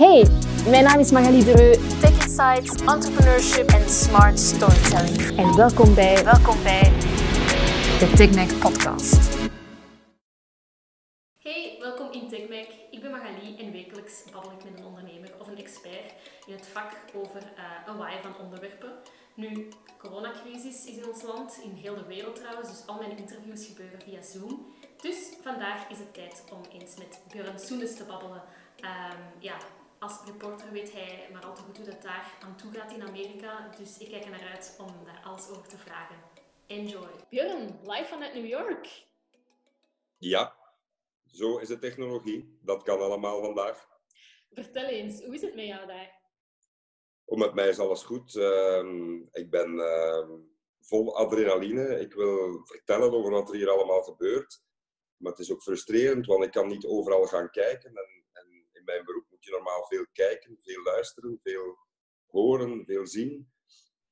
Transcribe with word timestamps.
Hey, 0.00 0.26
mijn 0.70 0.84
naam 0.84 0.98
is 0.98 1.10
Magali 1.10 1.44
Dereu. 1.44 1.72
Tech 2.00 2.24
Insights, 2.24 2.82
entrepreneurship 2.84 3.68
en 3.68 3.88
smart 3.88 4.38
storytelling. 4.38 5.38
En 5.38 5.56
welkom 5.56 5.94
bij 5.94 6.24
Welkom 6.24 6.62
bij 6.62 6.82
de 7.98 8.12
TechMac 8.16 8.60
podcast. 8.60 9.38
Hey, 11.38 11.76
welkom 11.80 12.12
in 12.12 12.28
TechMac. 12.28 12.68
Ik 12.90 13.00
ben 13.00 13.10
Magali 13.10 13.56
en 13.58 13.72
wekelijks 13.72 14.24
babbel 14.32 14.50
ik 14.50 14.64
met 14.64 14.78
een 14.78 14.86
ondernemer 14.86 15.30
of 15.40 15.46
een 15.48 15.58
expert 15.58 16.14
in 16.46 16.52
het 16.52 16.66
vak 16.66 16.92
over 17.14 17.42
eh, 17.56 17.64
een 17.86 17.96
waaier 17.96 18.22
van 18.22 18.44
onderwerpen. 18.44 18.92
Nu, 19.34 19.54
de 19.54 19.92
coronacrisis 19.98 20.86
is 20.86 20.96
in 20.96 21.08
ons 21.08 21.22
land, 21.22 21.60
in 21.62 21.72
heel 21.82 21.94
de 21.94 22.06
wereld 22.06 22.36
trouwens, 22.36 22.68
dus 22.68 22.86
al 22.86 22.98
mijn 22.98 23.18
interviews 23.18 23.66
gebeuren 23.66 24.00
via 24.02 24.22
Zoom. 24.22 24.66
Dus 25.00 25.16
vandaag 25.42 25.88
is 25.88 25.98
het 25.98 26.14
tijd 26.14 26.44
om 26.52 26.80
eens 26.80 26.96
met 26.96 27.20
Björn 27.32 27.58
Soenes 27.58 27.96
te 27.96 28.04
babbelen. 28.04 28.42
Ehm, 28.80 29.18
ja, 29.38 29.56
als 30.00 30.20
reporter 30.24 30.72
weet 30.72 30.92
hij 30.92 31.28
maar 31.32 31.44
al 31.44 31.54
te 31.54 31.62
goed 31.62 31.76
hoe 31.76 31.86
dat 31.86 32.02
daar 32.02 32.38
aan 32.40 32.56
toe 32.56 32.72
gaat 32.72 32.92
in 32.92 33.02
Amerika, 33.02 33.68
dus 33.78 33.98
ik 33.98 34.08
kijk 34.10 34.24
er 34.24 34.30
naar 34.30 34.48
uit 34.52 34.76
om 34.78 35.04
daar 35.04 35.20
alles 35.24 35.48
over 35.50 35.68
te 35.68 35.78
vragen. 35.78 36.16
Enjoy. 36.66 37.10
Björn, 37.30 37.80
live 37.82 38.04
vanuit 38.08 38.34
New 38.34 38.46
York. 38.46 39.04
Ja, 40.18 40.56
zo 41.26 41.58
is 41.58 41.68
de 41.68 41.78
technologie. 41.78 42.58
Dat 42.62 42.82
kan 42.82 43.00
allemaal 43.00 43.40
vandaag. 43.40 43.88
Vertel 44.50 44.84
eens, 44.84 45.24
hoe 45.24 45.34
is 45.34 45.40
het 45.40 45.54
met 45.54 45.66
jou 45.66 45.86
daar? 45.86 46.20
Oh, 47.24 47.38
met 47.38 47.54
mij 47.54 47.68
is 47.68 47.78
alles 47.78 48.02
goed. 48.02 48.36
Ehm, 48.36 49.16
ik 49.16 49.50
ben 49.50 49.80
ehm, 49.80 50.30
vol 50.80 51.16
adrenaline. 51.16 52.00
Ik 52.00 52.12
wil 52.12 52.62
vertellen 52.64 53.12
over 53.12 53.30
wat 53.30 53.48
er 53.48 53.54
hier 53.54 53.70
allemaal 53.70 54.02
gebeurt. 54.02 54.62
Maar 55.16 55.32
het 55.32 55.40
is 55.40 55.52
ook 55.52 55.62
frustrerend, 55.62 56.26
want 56.26 56.44
ik 56.44 56.50
kan 56.50 56.68
niet 56.68 56.86
overal 56.86 57.26
gaan 57.26 57.50
kijken. 57.50 57.90
En, 57.90 57.96
en 57.96 58.19
in 58.80 58.86
mijn 58.86 59.04
beroep 59.04 59.26
moet 59.30 59.44
je 59.44 59.50
normaal 59.50 59.86
veel 59.86 60.06
kijken, 60.12 60.58
veel 60.62 60.82
luisteren, 60.82 61.40
veel 61.42 61.78
horen, 62.26 62.84
veel 62.84 63.06
zien. 63.06 63.52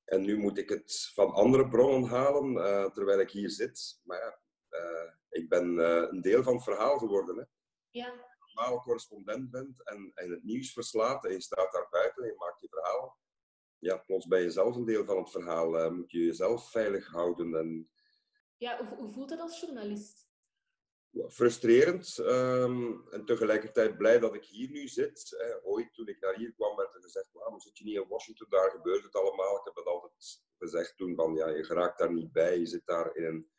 En 0.04 0.22
nu 0.22 0.36
moet 0.36 0.58
ik 0.58 0.68
het 0.68 1.10
van 1.14 1.30
andere 1.32 1.68
bronnen 1.68 2.10
halen, 2.10 2.56
eh, 2.56 2.90
terwijl 2.90 3.20
ik 3.20 3.30
hier 3.30 3.50
zit. 3.50 4.00
Maar 4.04 4.18
ja, 4.18 4.40
eh, 4.68 5.12
ik 5.28 5.48
ben 5.48 5.78
eh, 5.78 6.08
een 6.10 6.20
deel 6.20 6.42
van 6.42 6.54
het 6.54 6.62
verhaal 6.62 6.98
geworden. 6.98 7.36
Hè. 7.36 7.44
Ja, 7.90 8.14
normaal 8.38 8.82
correspondent 8.82 9.50
bent 9.50 9.84
en, 9.84 10.10
en 10.14 10.30
het 10.30 10.44
nieuws 10.44 10.72
verslaat 10.72 11.24
en 11.24 11.32
je 11.32 11.40
staat 11.40 11.72
daar 11.72 11.88
buiten 11.90 12.22
en 12.22 12.28
je 12.28 12.36
maakt 12.38 12.60
je 12.60 12.68
verhaal, 12.68 13.18
ja, 13.78 13.96
plots 13.96 14.26
ben 14.26 14.42
je 14.42 14.50
zelf 14.50 14.76
een 14.76 14.84
deel 14.84 15.04
van 15.04 15.18
het 15.18 15.30
verhaal. 15.30 15.92
moet 15.92 16.10
je 16.10 16.18
jezelf 16.18 16.70
veilig 16.70 17.06
houden. 17.06 17.54
En, 17.54 17.90
ja 18.56 18.86
hoe, 18.86 18.96
hoe 18.96 19.10
voelt 19.10 19.30
het 19.30 19.40
als 19.40 19.60
journalist? 19.60 20.27
Frustrerend 21.28 22.18
ehm, 22.18 22.92
en 23.10 23.24
tegelijkertijd 23.24 23.96
blij 23.96 24.18
dat 24.18 24.34
ik 24.34 24.44
hier 24.44 24.70
nu 24.70 24.88
zit. 24.88 25.36
Ooit 25.62 25.94
toen 25.94 26.08
ik 26.08 26.20
naar 26.20 26.34
hier 26.34 26.52
kwam 26.52 26.76
werd 26.76 26.94
er 26.94 27.02
gezegd, 27.02 27.32
waarom 27.32 27.60
zit 27.60 27.78
je 27.78 27.84
niet 27.84 27.96
in 27.96 28.08
Washington, 28.08 28.46
daar 28.50 28.70
gebeurt 28.70 29.04
het 29.04 29.14
allemaal. 29.14 29.56
Ik 29.56 29.64
heb 29.64 29.76
het 29.76 29.86
altijd 29.86 30.42
gezegd 30.58 30.96
toen 30.96 31.14
van, 31.14 31.34
ja, 31.34 31.48
je 31.48 31.64
geraakt 31.64 31.98
daar 31.98 32.12
niet 32.12 32.32
bij. 32.32 32.58
Je 32.58 32.66
zit 32.66 32.86
daar 32.86 33.16
in 33.16 33.24
een 33.24 33.50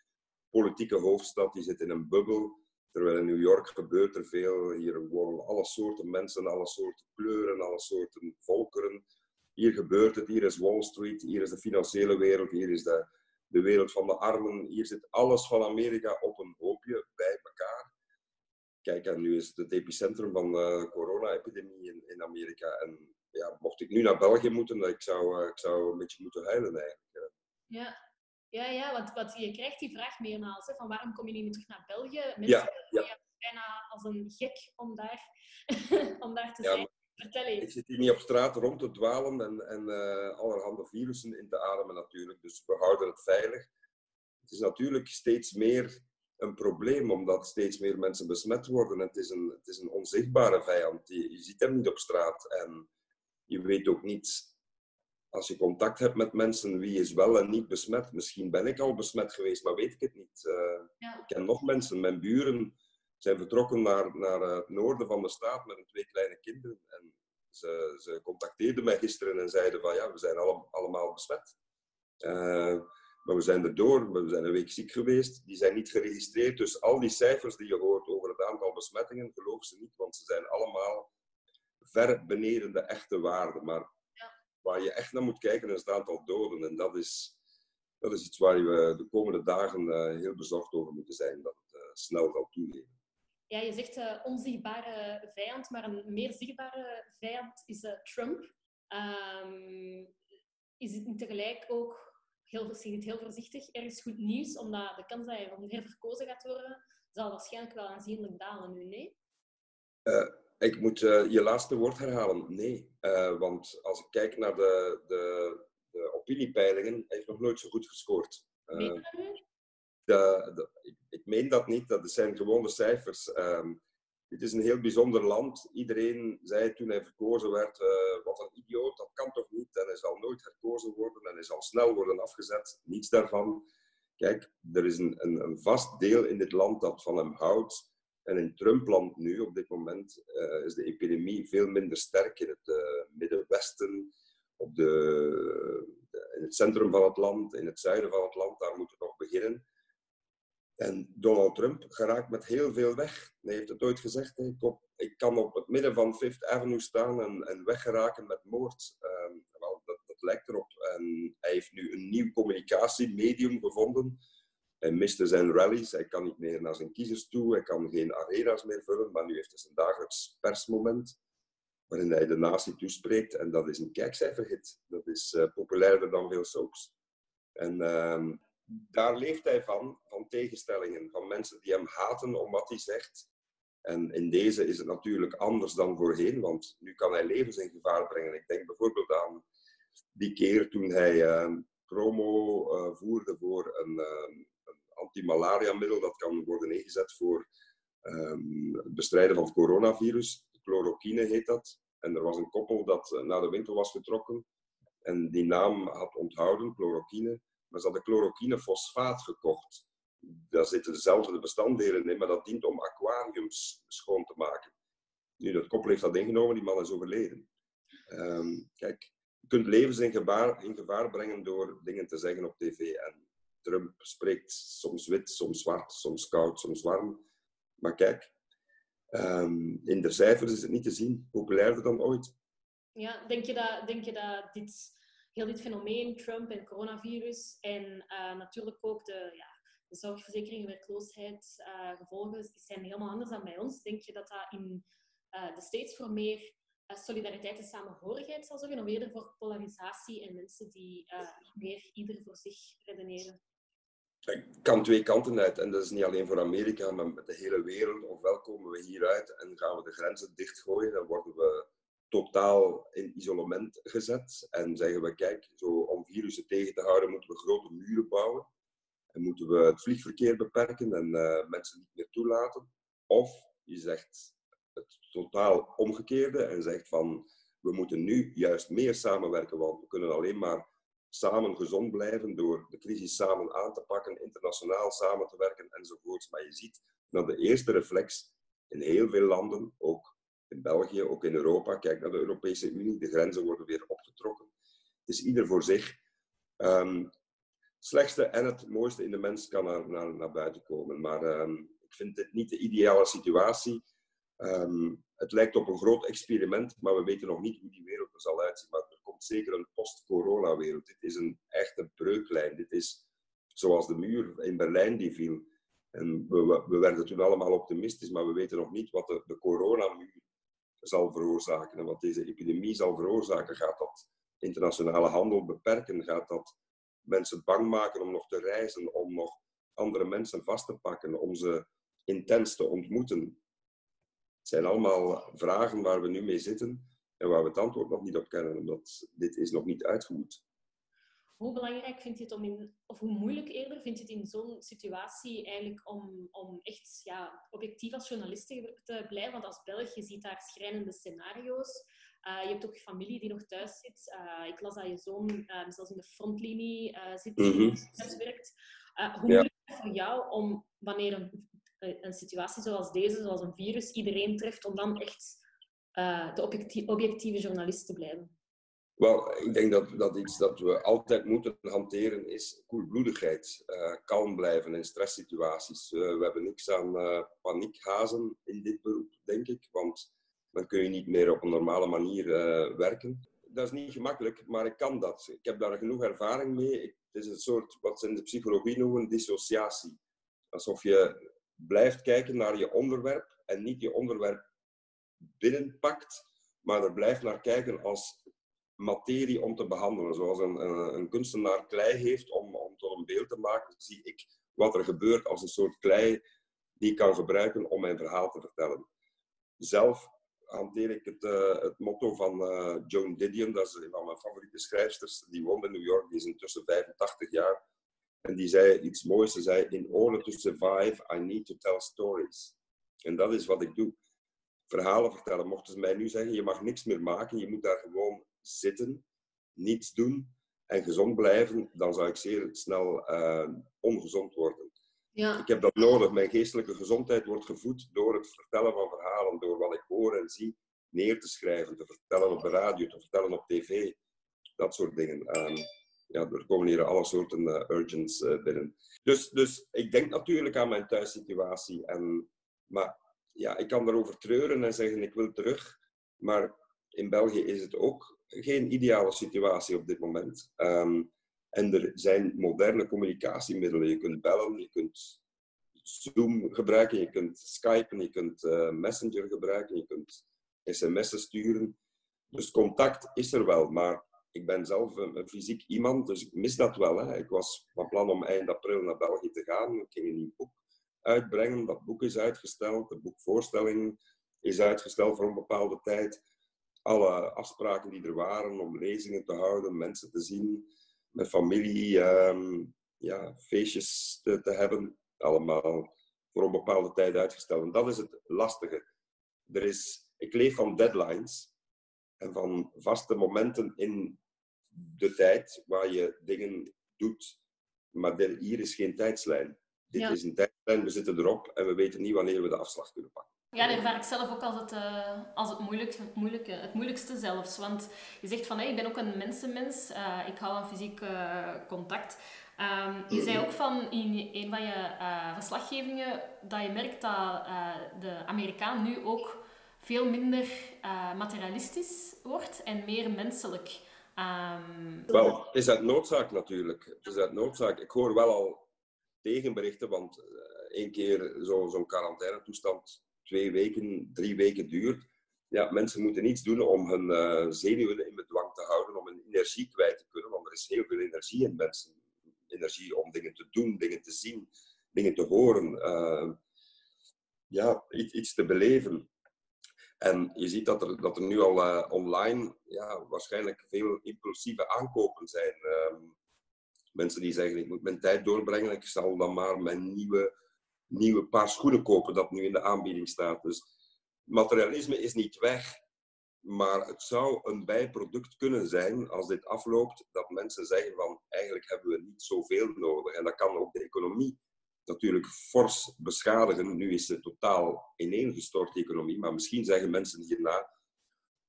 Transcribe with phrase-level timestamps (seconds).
[0.50, 2.58] politieke hoofdstad, je zit in een bubbel.
[2.91, 4.72] Terwijl in New York gebeurt er veel.
[4.72, 9.06] Hier wonen alle soorten mensen, alle soorten kleuren, alle soorten volkeren.
[9.53, 13.08] Hier gebeurt het, hier is Wall Street, hier is de financiële wereld, hier is de,
[13.50, 14.66] de wereld van de armen.
[14.66, 17.91] Hier zit alles van Amerika op een hoopje bij elkaar.
[18.81, 22.67] Kijk, en nu is het het epicentrum van de corona-epidemie in, in Amerika.
[22.67, 26.23] En ja, mocht ik nu naar België moeten, ik zou, eh, ik zou een beetje
[26.23, 27.33] moeten huilen eigenlijk.
[27.66, 27.97] Ja,
[28.50, 31.44] ja, ja want, want je krijgt die vraag meermaals, hè, van waarom kom je niet
[31.44, 32.24] meer terug naar België?
[32.35, 33.19] Mensen Ja, ja.
[33.38, 35.22] bijna als een gek om daar,
[36.25, 36.90] om daar te Ja, zijn.
[37.22, 41.38] Vertel Ik zit hier niet op straat rond te dwalen en, en eh, allerhande virussen
[41.38, 42.41] in te ademen natuurlijk.
[42.41, 43.68] Dus we houden het veilig.
[44.41, 46.00] Het is natuurlijk steeds meer
[46.38, 49.00] een probleem, omdat steeds meer mensen besmet worden.
[49.00, 51.07] Het is een, het is een onzichtbare vijand.
[51.07, 52.53] Je, je ziet hem niet op straat.
[52.53, 52.90] En
[53.46, 54.56] je weet ook niet,
[55.30, 58.12] als je contact hebt met mensen, wie is wel en niet besmet.
[58.12, 60.46] Misschien ben ik al besmet geweest, maar weet ik het niet.
[60.46, 61.19] Eh, Ja.
[61.19, 62.75] ik ken nog mensen, mijn buren
[63.19, 66.81] zijn vertrokken naar, naar eh, het noorden van de staat met hun twee kleine kinderen.
[66.88, 67.13] En
[67.50, 71.57] ze, ze contacteerden mij gisteren en zeiden van ja, we zijn alle- allemaal besmet.
[72.18, 72.80] Eh,
[73.24, 76.57] maar we zijn erdoor, we zijn een week ziek geweest, die zijn niet geregistreerd.
[76.57, 80.16] Dus al die cijfers die je hoort over het aantal besmettingen, geloof ze niet, want
[80.16, 81.12] ze zijn allemaal
[81.80, 83.62] ver beneden de echte waarde.
[83.62, 83.91] Maar
[84.62, 86.69] waar je echt naar moet kijken is het aantal doden.
[86.69, 87.38] En dat is,
[88.00, 91.56] dat is iets waar we de komende dagen eh, heel bezorgd over moeten zijn, dat
[91.56, 92.99] het snel zal toenemen.
[93.50, 98.54] Ja, je zegt eh, onzichtbare vijand, maar een meer zichtbare vijand is eh, Trump.
[98.88, 100.06] Ehm,
[100.78, 105.36] is het niet tegelijk ook, heel, heel voorzichtig, ergens goed nieuws, omdat de kans dat
[105.36, 109.18] hij weer verkozen gaat worden, zal waarschijnlijk wel aanzienlijk dalen nu, nee?
[110.60, 112.56] Ik moet eh, je laatste woord herhalen.
[112.56, 112.98] Nee.
[113.00, 115.56] Eh, want als ik kijk naar de, de,
[115.90, 118.46] de opiniepeilingen, hij heeft nog nooit zo goed gescoord.
[118.66, 119.48] Eh, je nu?
[120.09, 120.70] De,
[121.09, 123.31] ik, meen dat niet, dat zijn gewoon de cijfers.
[123.31, 123.74] Ehm,
[124.28, 125.70] dit is een heel bijzonder land.
[125.74, 129.78] Iedereen zei toen hij verkozen werd, eh, wat een idioot, dat kan toch niet?
[129.78, 132.80] En hij zal nooit herkozen worden en hij zal snel worden afgezet.
[132.84, 133.64] Niets daarvan.
[134.16, 137.92] Kijk, er is een, een, vast deel in dit land dat van hem houdt.
[138.24, 142.50] En in Trumpland nu, op dit moment, eh, is de epidemie veel minder sterk in
[142.50, 144.14] het eh, Middenwesten,
[144.56, 145.98] op de,
[146.36, 148.59] in het centrum van het land, in het zuiden van het land.
[148.59, 149.66] Daar moet het nog beginnen.
[150.79, 153.34] En Donald Trump geraakt met heel veel weg.
[153.41, 156.79] Hij heeft het ooit gezegd, ik, op- ik kan op het midden van Fifth Avenue
[156.79, 158.95] staan en, en weggeraken met moord.
[159.00, 160.71] Ehm, wel, dat, dat lijkt erop.
[160.98, 164.19] En hij heeft nu een nieuw communicatiemedium gevonden.
[164.77, 168.13] Hij miste zijn rallies, hij kan niet meer naar zijn kiezers toe, hij kan geen
[168.13, 171.21] arena's meer vullen, maar nu heeft hij zijn dagelijks persmoment
[171.88, 173.36] waarin hij de natie toespreekt.
[173.36, 174.80] En dat is een kijkcijferhit.
[174.88, 176.94] Dat is eh, populairder dan veel soaps.
[177.51, 178.36] En ehm,
[178.69, 183.30] daar leeft hij van, van tegenstellingen, van mensen die hem haten om wat hij zegt.
[183.81, 187.69] En in deze is het natuurlijk anders dan voorheen, want nu kan hij levens in
[187.69, 188.33] gevaar brengen.
[188.33, 189.44] Ik denk bijvoorbeeld aan
[190.12, 196.44] die keer toen hij ehm, promo eh, voerde voor een, ehm, een antimalaria-middel dat kan
[196.44, 197.48] worden ingezet voor
[198.01, 200.48] ehm, het bestrijden van het coronavirus.
[200.63, 201.80] Chloroquine heet dat.
[202.00, 204.45] En er was een koppel dat eh, naar de winkel was getrokken
[205.00, 207.39] en die naam had onthouden, chloroquine.
[207.69, 209.88] Maar ze hadden chloroquinefosfaat gekocht.
[210.50, 214.74] Daar zitten dezelfde bestanddelen in, maar dat dient om aquariums schoon te maken.
[215.36, 217.50] Nu, dat koppel heeft dat ingenomen, die man is overleden.
[218.06, 222.57] Ehm, kijk, je kunt levens in gevaar, in gevaar brengen door dingen te zeggen op
[222.57, 222.80] tv.
[222.80, 223.27] En
[223.62, 227.25] Trump spreekt soms wit, soms zwart, soms koud, soms warm.
[227.75, 228.31] Maar kijk,
[229.06, 231.27] ehm, in de cijfers is het niet te zien.
[231.31, 232.38] Populairder dan ooit.
[232.92, 234.98] Ja, denk je dat, denk je dat dit,
[235.39, 239.47] heel dit fenomeen, Trump en coronavirus en uh, natuurlijk ook de, ja,
[239.88, 243.81] de zorgverzekering, werkloosheid, uh, gevolgen, zijn helemaal anders dan bij ons.
[243.81, 244.86] Denk je dat dat in
[245.31, 246.53] uh, de States voor meer
[246.88, 251.06] solidariteit en samenhorigheid zal zorgen, of eerder voor polarisatie en mensen die
[251.53, 253.42] meer ieder voor zich redeneren?
[254.19, 255.57] Het kan twee kanten uit.
[255.57, 258.03] En dat is niet alleen voor Amerika, maar met de hele wereld.
[258.03, 260.94] Ofwel komen we hieruit en gaan we de grenzen dichtgooien.
[260.94, 261.65] Dan worden we
[262.09, 264.47] totaal in isolement gezet.
[264.50, 268.47] En zeggen we, kijk, zo om virussen tegen te houden moeten we grote muren bouwen.
[269.11, 272.71] En moeten we het vliegverkeer beperken en uh, mensen niet meer toelaten.
[273.06, 274.35] Of je zegt
[274.73, 277.29] het totaal omgekeerde en zegt van,
[277.59, 280.69] we moeten nu juist meer samenwerken, want we kunnen alleen maar
[281.09, 286.29] samen gezond blijven door de crisis samen aan te pakken, internationaal samen te werken enzovoorts.
[286.29, 288.33] Maar je ziet dat de eerste reflex
[288.67, 290.17] in heel veel landen, ook
[290.50, 294.50] in België, ook in Europa, kijk naar de Europese Unie, de grenzen worden weer opgetrokken.
[295.00, 295.98] Het is ieder voor zich.
[296.56, 301.00] Het slechtste en het mooiste in de mens kan naar, naar, naar buiten komen.
[301.00, 303.84] Maar um, ik vind dit niet de ideale situatie.
[304.38, 308.13] Um, het lijkt op een groot experiment, maar we weten nog niet hoe die wereld
[308.13, 308.69] er zal uitzien.
[308.69, 310.86] Maar er komt zeker een post-corona-wereld.
[310.86, 312.56] Dit is een echte breuklijn.
[312.56, 313.07] Dit is
[313.48, 315.48] zoals de muur in Berlijn die viel.
[315.90, 319.38] En we, we werden toen allemaal optimistisch, maar we weten nog niet wat de, de
[319.38, 320.13] coronamuur
[320.81, 323.56] zal veroorzaken en wat deze epidemie zal veroorzaken.
[323.56, 326.04] Gaat dat internationale handel beperken?
[326.04, 326.58] Gaat dat
[327.02, 329.31] mensen bang maken om nog te reizen, om nog
[329.74, 331.66] andere mensen vast te pakken, om ze
[332.04, 333.20] intens te ontmoeten?
[334.40, 338.02] Het zijn allemaal vragen waar we nu mee zitten en waar we het antwoord nog
[338.02, 340.44] niet op kennen, omdat dit is nog niet uitgevoerd.
[341.39, 344.25] Hoe belangrijk vind je het om in, of hoe moeilijk eerder vind je het in
[344.25, 349.31] zo'n situatie eigenlijk om, om echt ja, objectief als journalist te blijven?
[349.31, 351.86] Want als Belg, je ziet daar schrijnende scenario's.
[352.27, 354.15] Uh, je hebt ook familie die nog thuis zit.
[354.15, 357.75] Uh, ik las dat je zoon uh, zelfs in de frontlinie zit, mm -hmm.
[357.92, 358.53] thuis werkt.
[358.94, 361.50] hoe moeilijk is het voor jou om, wanneer een,
[362.01, 365.38] een situatie zoals deze, zoals een virus, iedereen treft, om dan echt
[366.35, 368.38] de objectie objectieve journalist te blijven?
[369.00, 373.63] Wel, ik denk dat, dat iets dat we altijd moeten hanteren is koelbloedigheid.
[373.68, 375.92] Uh, kalm blijven in stresssituaties.
[375.92, 379.68] Uh, we hebben niks aan uh, paniekhazen in dit beroep, denk ik.
[379.72, 380.13] Want
[380.50, 382.25] dan kun je niet meer op een normale manier
[382.78, 383.19] werken.
[383.42, 385.28] Dat is niet gemakkelijk, maar ik kan dat.
[385.31, 386.81] Ik heb daar genoeg ervaring mee.
[387.12, 390.00] Het is een soort, wat ze in de psychologie noemen, dissociatie.
[390.50, 394.50] Alsof je blijft kijken naar je onderwerp en niet je onderwerp
[395.18, 396.25] binnenpakt,
[396.62, 398.28] maar er blijft naar kijken als
[398.80, 400.14] materie om te behandelen.
[400.14, 400.60] Zoals een,
[400.96, 404.84] een, kunstenaar klei heeft om, om tot een beeld te maken, zie ik wat er
[404.84, 406.22] gebeurt als een soort klei
[406.74, 408.88] die ik kan gebruiken om mijn verhaal te vertellen.
[409.58, 410.08] Zelf
[410.46, 414.18] hanteer ik het, uh, het motto van uh, Joan Didion, dat is een van mijn
[414.18, 415.26] favoriete schrijfsters.
[415.30, 417.68] Die woont in New York, die is intussen 85 jaar.
[418.21, 419.31] En die zei iets moois.
[419.31, 422.56] Ze zei, in order to survive, I need to tell stories.
[423.02, 423.94] En dat is wat ik doe.
[424.68, 425.48] Verhalen vertellen.
[425.48, 429.06] Mochten ze mij nu zeggen, je mag niks meer maken, je moet daar gewoon zitten,
[429.54, 434.72] niets doen en gezond blijven, dan zou ik zeer snel uh, ongezond worden.
[435.12, 435.40] Ja.
[435.40, 436.12] Ik heb dat nodig.
[436.12, 440.30] Mijn geestelijke gezondheid wordt gevoed door het vertellen van verhalen, door wat ik hoor en
[440.30, 440.58] zie
[440.90, 443.92] neer te schrijven, te vertellen op de radio, te vertellen op tv.
[444.56, 445.38] Dat soort dingen.
[445.38, 445.58] Um,
[446.08, 448.76] ja, er komen hier alle soorten uh, urgents uh, binnen.
[449.04, 451.86] Dus, dus ik denk natuurlijk aan mijn thuissituatie.
[451.86, 452.30] En,
[452.66, 452.98] maar
[453.31, 455.80] ja, ik kan daarover treuren en zeggen ik wil terug.
[456.16, 456.56] Maar
[456.90, 460.52] in België is het ook geen ideale situatie op dit moment.
[460.57, 461.12] Um,
[461.50, 463.88] en er zijn moderne communicatiemiddelen.
[463.88, 465.21] Je kunt bellen, je kunt
[465.83, 470.26] Zoom gebruiken, je kunt Skypen, je kunt uh, Messenger gebruiken, je kunt
[470.64, 471.78] sms'en sturen.
[472.30, 476.33] Dus contact is er wel, maar ik ben zelf een, een fysiek iemand, dus ik
[476.33, 476.98] mis dat wel.
[476.98, 477.18] Hè.
[477.18, 479.76] Ik was van plan om eind april naar België te gaan.
[479.76, 480.52] Ik ging een nieuw boek
[481.02, 481.66] uitbrengen.
[481.66, 482.90] Dat boek is uitgesteld.
[482.90, 484.00] De boekvoorstelling
[484.40, 486.24] is uitgesteld voor een bepaalde tijd
[486.81, 490.66] alle afspraken die er waren om lezingen te houden, mensen te zien,
[491.12, 495.95] met familie, um, ja, feestjes te, te, hebben, allemaal
[496.33, 497.64] voor een bepaalde tijd uitgesteld.
[497.64, 498.86] En dat is het lastige.
[499.52, 501.54] Er is, ik leef van deadlines.
[502.18, 504.19] en van vaste momenten in
[504.98, 507.40] de tijd waar je dingen doet.
[507.90, 509.57] Maar hier is geen tijdslijn.
[509.88, 512.91] Dit is een tijdslijn, we zitten erop en we weten niet wanneer we de afslag
[512.91, 513.38] kunnen pakken.
[513.51, 517.17] Ja, dat ervaar ik zelf ook als het, uh, als het, moeilijk, moeilijke, het moeilijkste
[517.17, 517.58] zelfs.
[517.58, 517.89] Want
[518.21, 521.49] je zegt van, hey, ik ben ook een mensenmens, uh, ik hou van fysiek uh,
[521.67, 522.17] contact.
[522.88, 524.91] Um, je zei ook van in een van je
[525.34, 527.45] verslaggevingen dat je merkt dat
[527.99, 529.38] de Amerikaan nu ook
[529.79, 530.47] veel minder
[531.17, 533.79] materialistisch wordt en meer menselijk.
[534.15, 535.03] Um...
[535.08, 536.97] Wel, is uit noodzaak natuurlijk.
[537.01, 537.79] Is uit noodzaak.
[537.79, 538.67] Ik hoor wel al
[539.21, 540.23] tegenberichten, want
[540.69, 545.08] één keer zo'n zo quarantainetoestand twee weken, drie weken duurt.
[545.48, 549.24] Ja, mensen moeten niets doen om hun uh, zenuwen in bedwang te houden, om hun
[549.28, 551.93] energie kwijt te kunnen, want er is heel veel energie in mensen.
[552.48, 554.50] Energie om dingen te doen, dingen te zien,
[554.91, 556.32] dingen te horen, uh,
[557.48, 559.10] ja, iets, iets, te beleven.
[559.98, 564.69] En je ziet dat er, dat er nu al uh, online ja, waarschijnlijk veel impulsieve
[564.69, 565.54] aankopen zijn.
[565.54, 566.02] Ehm,
[566.91, 570.38] mensen die zeggen, ik moet mijn tijd doorbrengen, ik zal dan maar mijn nieuwe
[570.89, 573.41] nieuwe paar schoenen kopen dat nu in de aanbieding staat.
[573.41, 573.63] Dus
[574.24, 575.80] materialisme is niet weg,
[576.39, 581.69] maar het zou een bijproduct kunnen zijn als dit afloopt, dat mensen zeggen van eigenlijk
[581.69, 583.13] hebben we niet zoveel nodig.
[583.13, 584.39] En dat kan ook de economie
[584.86, 586.78] natuurlijk fors beschadigen.
[586.78, 590.72] Nu is het totaal ineengestort, de economie, maar misschien zeggen mensen hierna,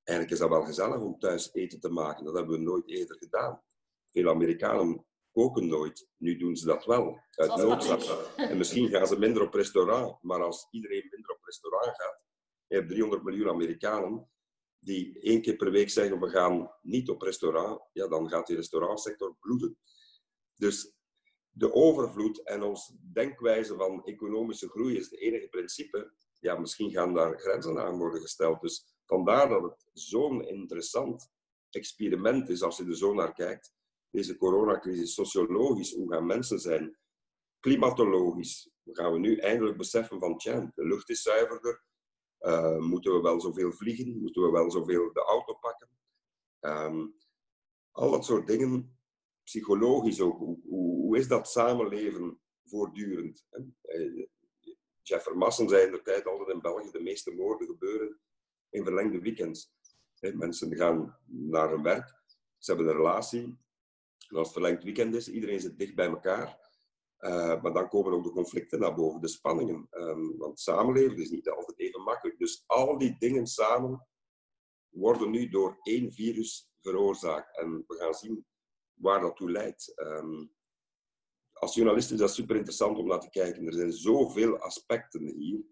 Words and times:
eigenlijk 0.02 0.30
is 0.30 0.38
dat 0.38 0.48
wel 0.48 0.64
gezellig 0.64 1.00
om 1.00 1.18
thuis 1.18 1.52
eten 1.52 1.80
te 1.80 1.90
maken. 1.90 2.24
Dat 2.24 2.34
hebben 2.34 2.58
we 2.58 2.64
nooit 2.64 2.88
eerder 2.88 3.16
gedaan. 3.16 3.62
Veel 4.10 4.28
Amerikanen 4.28 5.04
koken 5.32 5.66
nooit. 5.66 6.08
Nu 6.16 6.36
doen 6.36 6.56
ze 6.56 6.66
dat 6.66 6.84
wel, 6.84 7.20
uit 7.30 7.56
noodzaak. 7.56 8.00
En 8.36 8.56
misschien 8.56 8.88
gaan 8.88 9.06
ze 9.06 9.18
minder 9.18 9.42
op 9.42 9.54
restaurant, 9.54 10.22
maar 10.22 10.42
als 10.42 10.68
iedereen 10.70 11.08
minder 11.10 11.30
op 11.30 11.44
restaurant 11.44 11.86
gaat, 11.86 12.20
je 12.66 12.74
hebt 12.74 12.88
300 12.88 13.22
miljoen 13.22 13.48
Amerikanen 13.48 14.30
die 14.78 15.20
één 15.20 15.42
keer 15.42 15.56
per 15.56 15.70
week 15.70 15.90
zeggen 15.90 16.20
we 16.20 16.28
gaan 16.28 16.72
niet 16.82 17.08
op 17.08 17.22
restaurant, 17.22 17.80
ja, 17.92 18.08
dan 18.08 18.28
gaat 18.28 18.46
die 18.46 18.56
restaurantsector 18.56 19.36
bloeden. 19.40 19.78
Dus 20.56 20.94
de 21.50 21.72
overvloed 21.72 22.42
en 22.42 22.62
ons 22.62 22.92
denkwijze 23.12 23.74
van 23.74 24.04
economische 24.04 24.68
groei 24.68 24.96
is 24.96 25.10
het 25.10 25.20
enige 25.20 25.48
principe. 25.48 26.12
Ja, 26.38 26.58
misschien 26.58 26.90
gaan 26.90 27.14
daar 27.14 27.38
grenzen 27.38 27.78
aan 27.78 27.98
worden 27.98 28.20
gesteld. 28.20 28.60
Dus 28.60 28.94
vandaar 29.04 29.48
dat 29.48 29.62
het 29.62 29.86
zo'n 29.92 30.44
interessant 30.44 31.30
experiment 31.70 32.48
is 32.48 32.62
als 32.62 32.76
je 32.76 32.84
er 32.84 32.96
zo 32.96 33.14
naar 33.14 33.32
kijkt 33.32 33.72
deze 34.10 34.36
coronacrisis 34.36 35.14
sociologisch, 35.14 35.92
hoe 35.92 36.12
gaan 36.12 36.26
mensen 36.26 36.58
zijn, 36.58 36.98
klimatologisch, 37.60 38.70
gaan 38.84 39.12
we 39.12 39.18
nu 39.18 39.36
eindelijk 39.36 39.76
beseffen 39.76 40.18
van, 40.18 40.38
tja, 40.38 40.72
de 40.74 40.86
lucht 40.86 41.10
is 41.10 41.22
zuiverder, 41.22 41.84
uh, 42.40 42.78
moeten 42.78 43.12
we 43.12 43.20
wel 43.20 43.40
zoveel 43.40 43.72
vliegen, 43.72 44.20
moeten 44.20 44.42
we 44.42 44.50
wel 44.50 44.70
zoveel 44.70 45.12
de 45.12 45.24
auto 45.24 45.54
pakken. 45.54 45.88
Um, 46.60 47.14
al 47.90 48.10
dat 48.10 48.24
soort 48.24 48.46
dingen, 48.46 48.98
psychologisch 49.42 50.20
ook, 50.20 50.38
hoe, 50.38 50.60
hoe, 50.62 51.18
is 51.18 51.28
dat 51.28 51.48
samenleven 51.48 52.40
voortdurend? 52.64 53.46
Uh, 53.82 54.26
Jeff 55.02 55.24
Vermassen 55.24 55.68
zei 55.68 55.86
in 55.86 55.92
de 55.92 56.02
tijd 56.02 56.26
altijd 56.26 56.48
in 56.48 56.60
België, 56.60 56.90
de 56.90 57.00
meeste 57.00 57.34
moorden 57.34 57.66
gebeuren 57.66 58.20
in 58.70 58.84
verlengde 58.84 59.20
weekends. 59.20 59.72
Mensen 60.20 60.76
gaan 60.76 61.18
naar 61.26 61.70
hun 61.70 61.82
werk, 61.82 62.14
ze 62.58 62.72
hebben 62.72 62.88
een 62.90 62.96
relatie, 62.96 63.58
en 64.30 64.36
als 64.36 64.46
het 64.46 64.56
verlengd 64.56 64.84
weekend 64.84 65.14
is, 65.14 65.28
iedereen 65.28 65.60
zit 65.60 65.78
dicht 65.78 65.94
bij 65.94 66.06
elkaar. 66.06 66.68
Uh, 67.18 67.62
maar 67.62 67.72
dan 67.72 67.88
komen 67.88 68.12
ook 68.12 68.24
de 68.24 68.30
conflicten 68.30 68.80
naar 68.80 68.94
boven, 68.94 69.20
de 69.20 69.28
spanningen. 69.28 69.86
Um, 69.90 70.36
want 70.38 70.60
samenleven 70.60 71.16
is 71.16 71.30
niet 71.30 71.48
altijd 71.48 71.78
even 71.78 72.02
makkelijk. 72.02 72.38
Dus 72.38 72.64
al 72.66 72.98
die 72.98 73.16
dingen 73.18 73.46
samen 73.46 74.06
worden 74.88 75.30
nu 75.30 75.48
door 75.48 75.78
één 75.82 76.12
virus 76.12 76.70
veroorzaakt. 76.80 77.58
En 77.58 77.84
we 77.86 77.94
gaan 77.94 78.14
zien 78.14 78.46
waar 78.92 79.20
dat 79.20 79.36
toe 79.36 79.50
leidt. 79.50 79.92
Um, 79.96 80.52
als 81.52 81.74
journalist 81.74 82.10
is 82.10 82.18
dat 82.18 82.34
super 82.34 82.56
interessant 82.56 82.98
om 82.98 83.06
naar 83.06 83.20
te 83.20 83.30
kijken. 83.30 83.66
Er 83.66 83.72
zijn 83.72 83.92
zoveel 83.92 84.58
aspecten 84.58 85.26
hier 85.26 85.64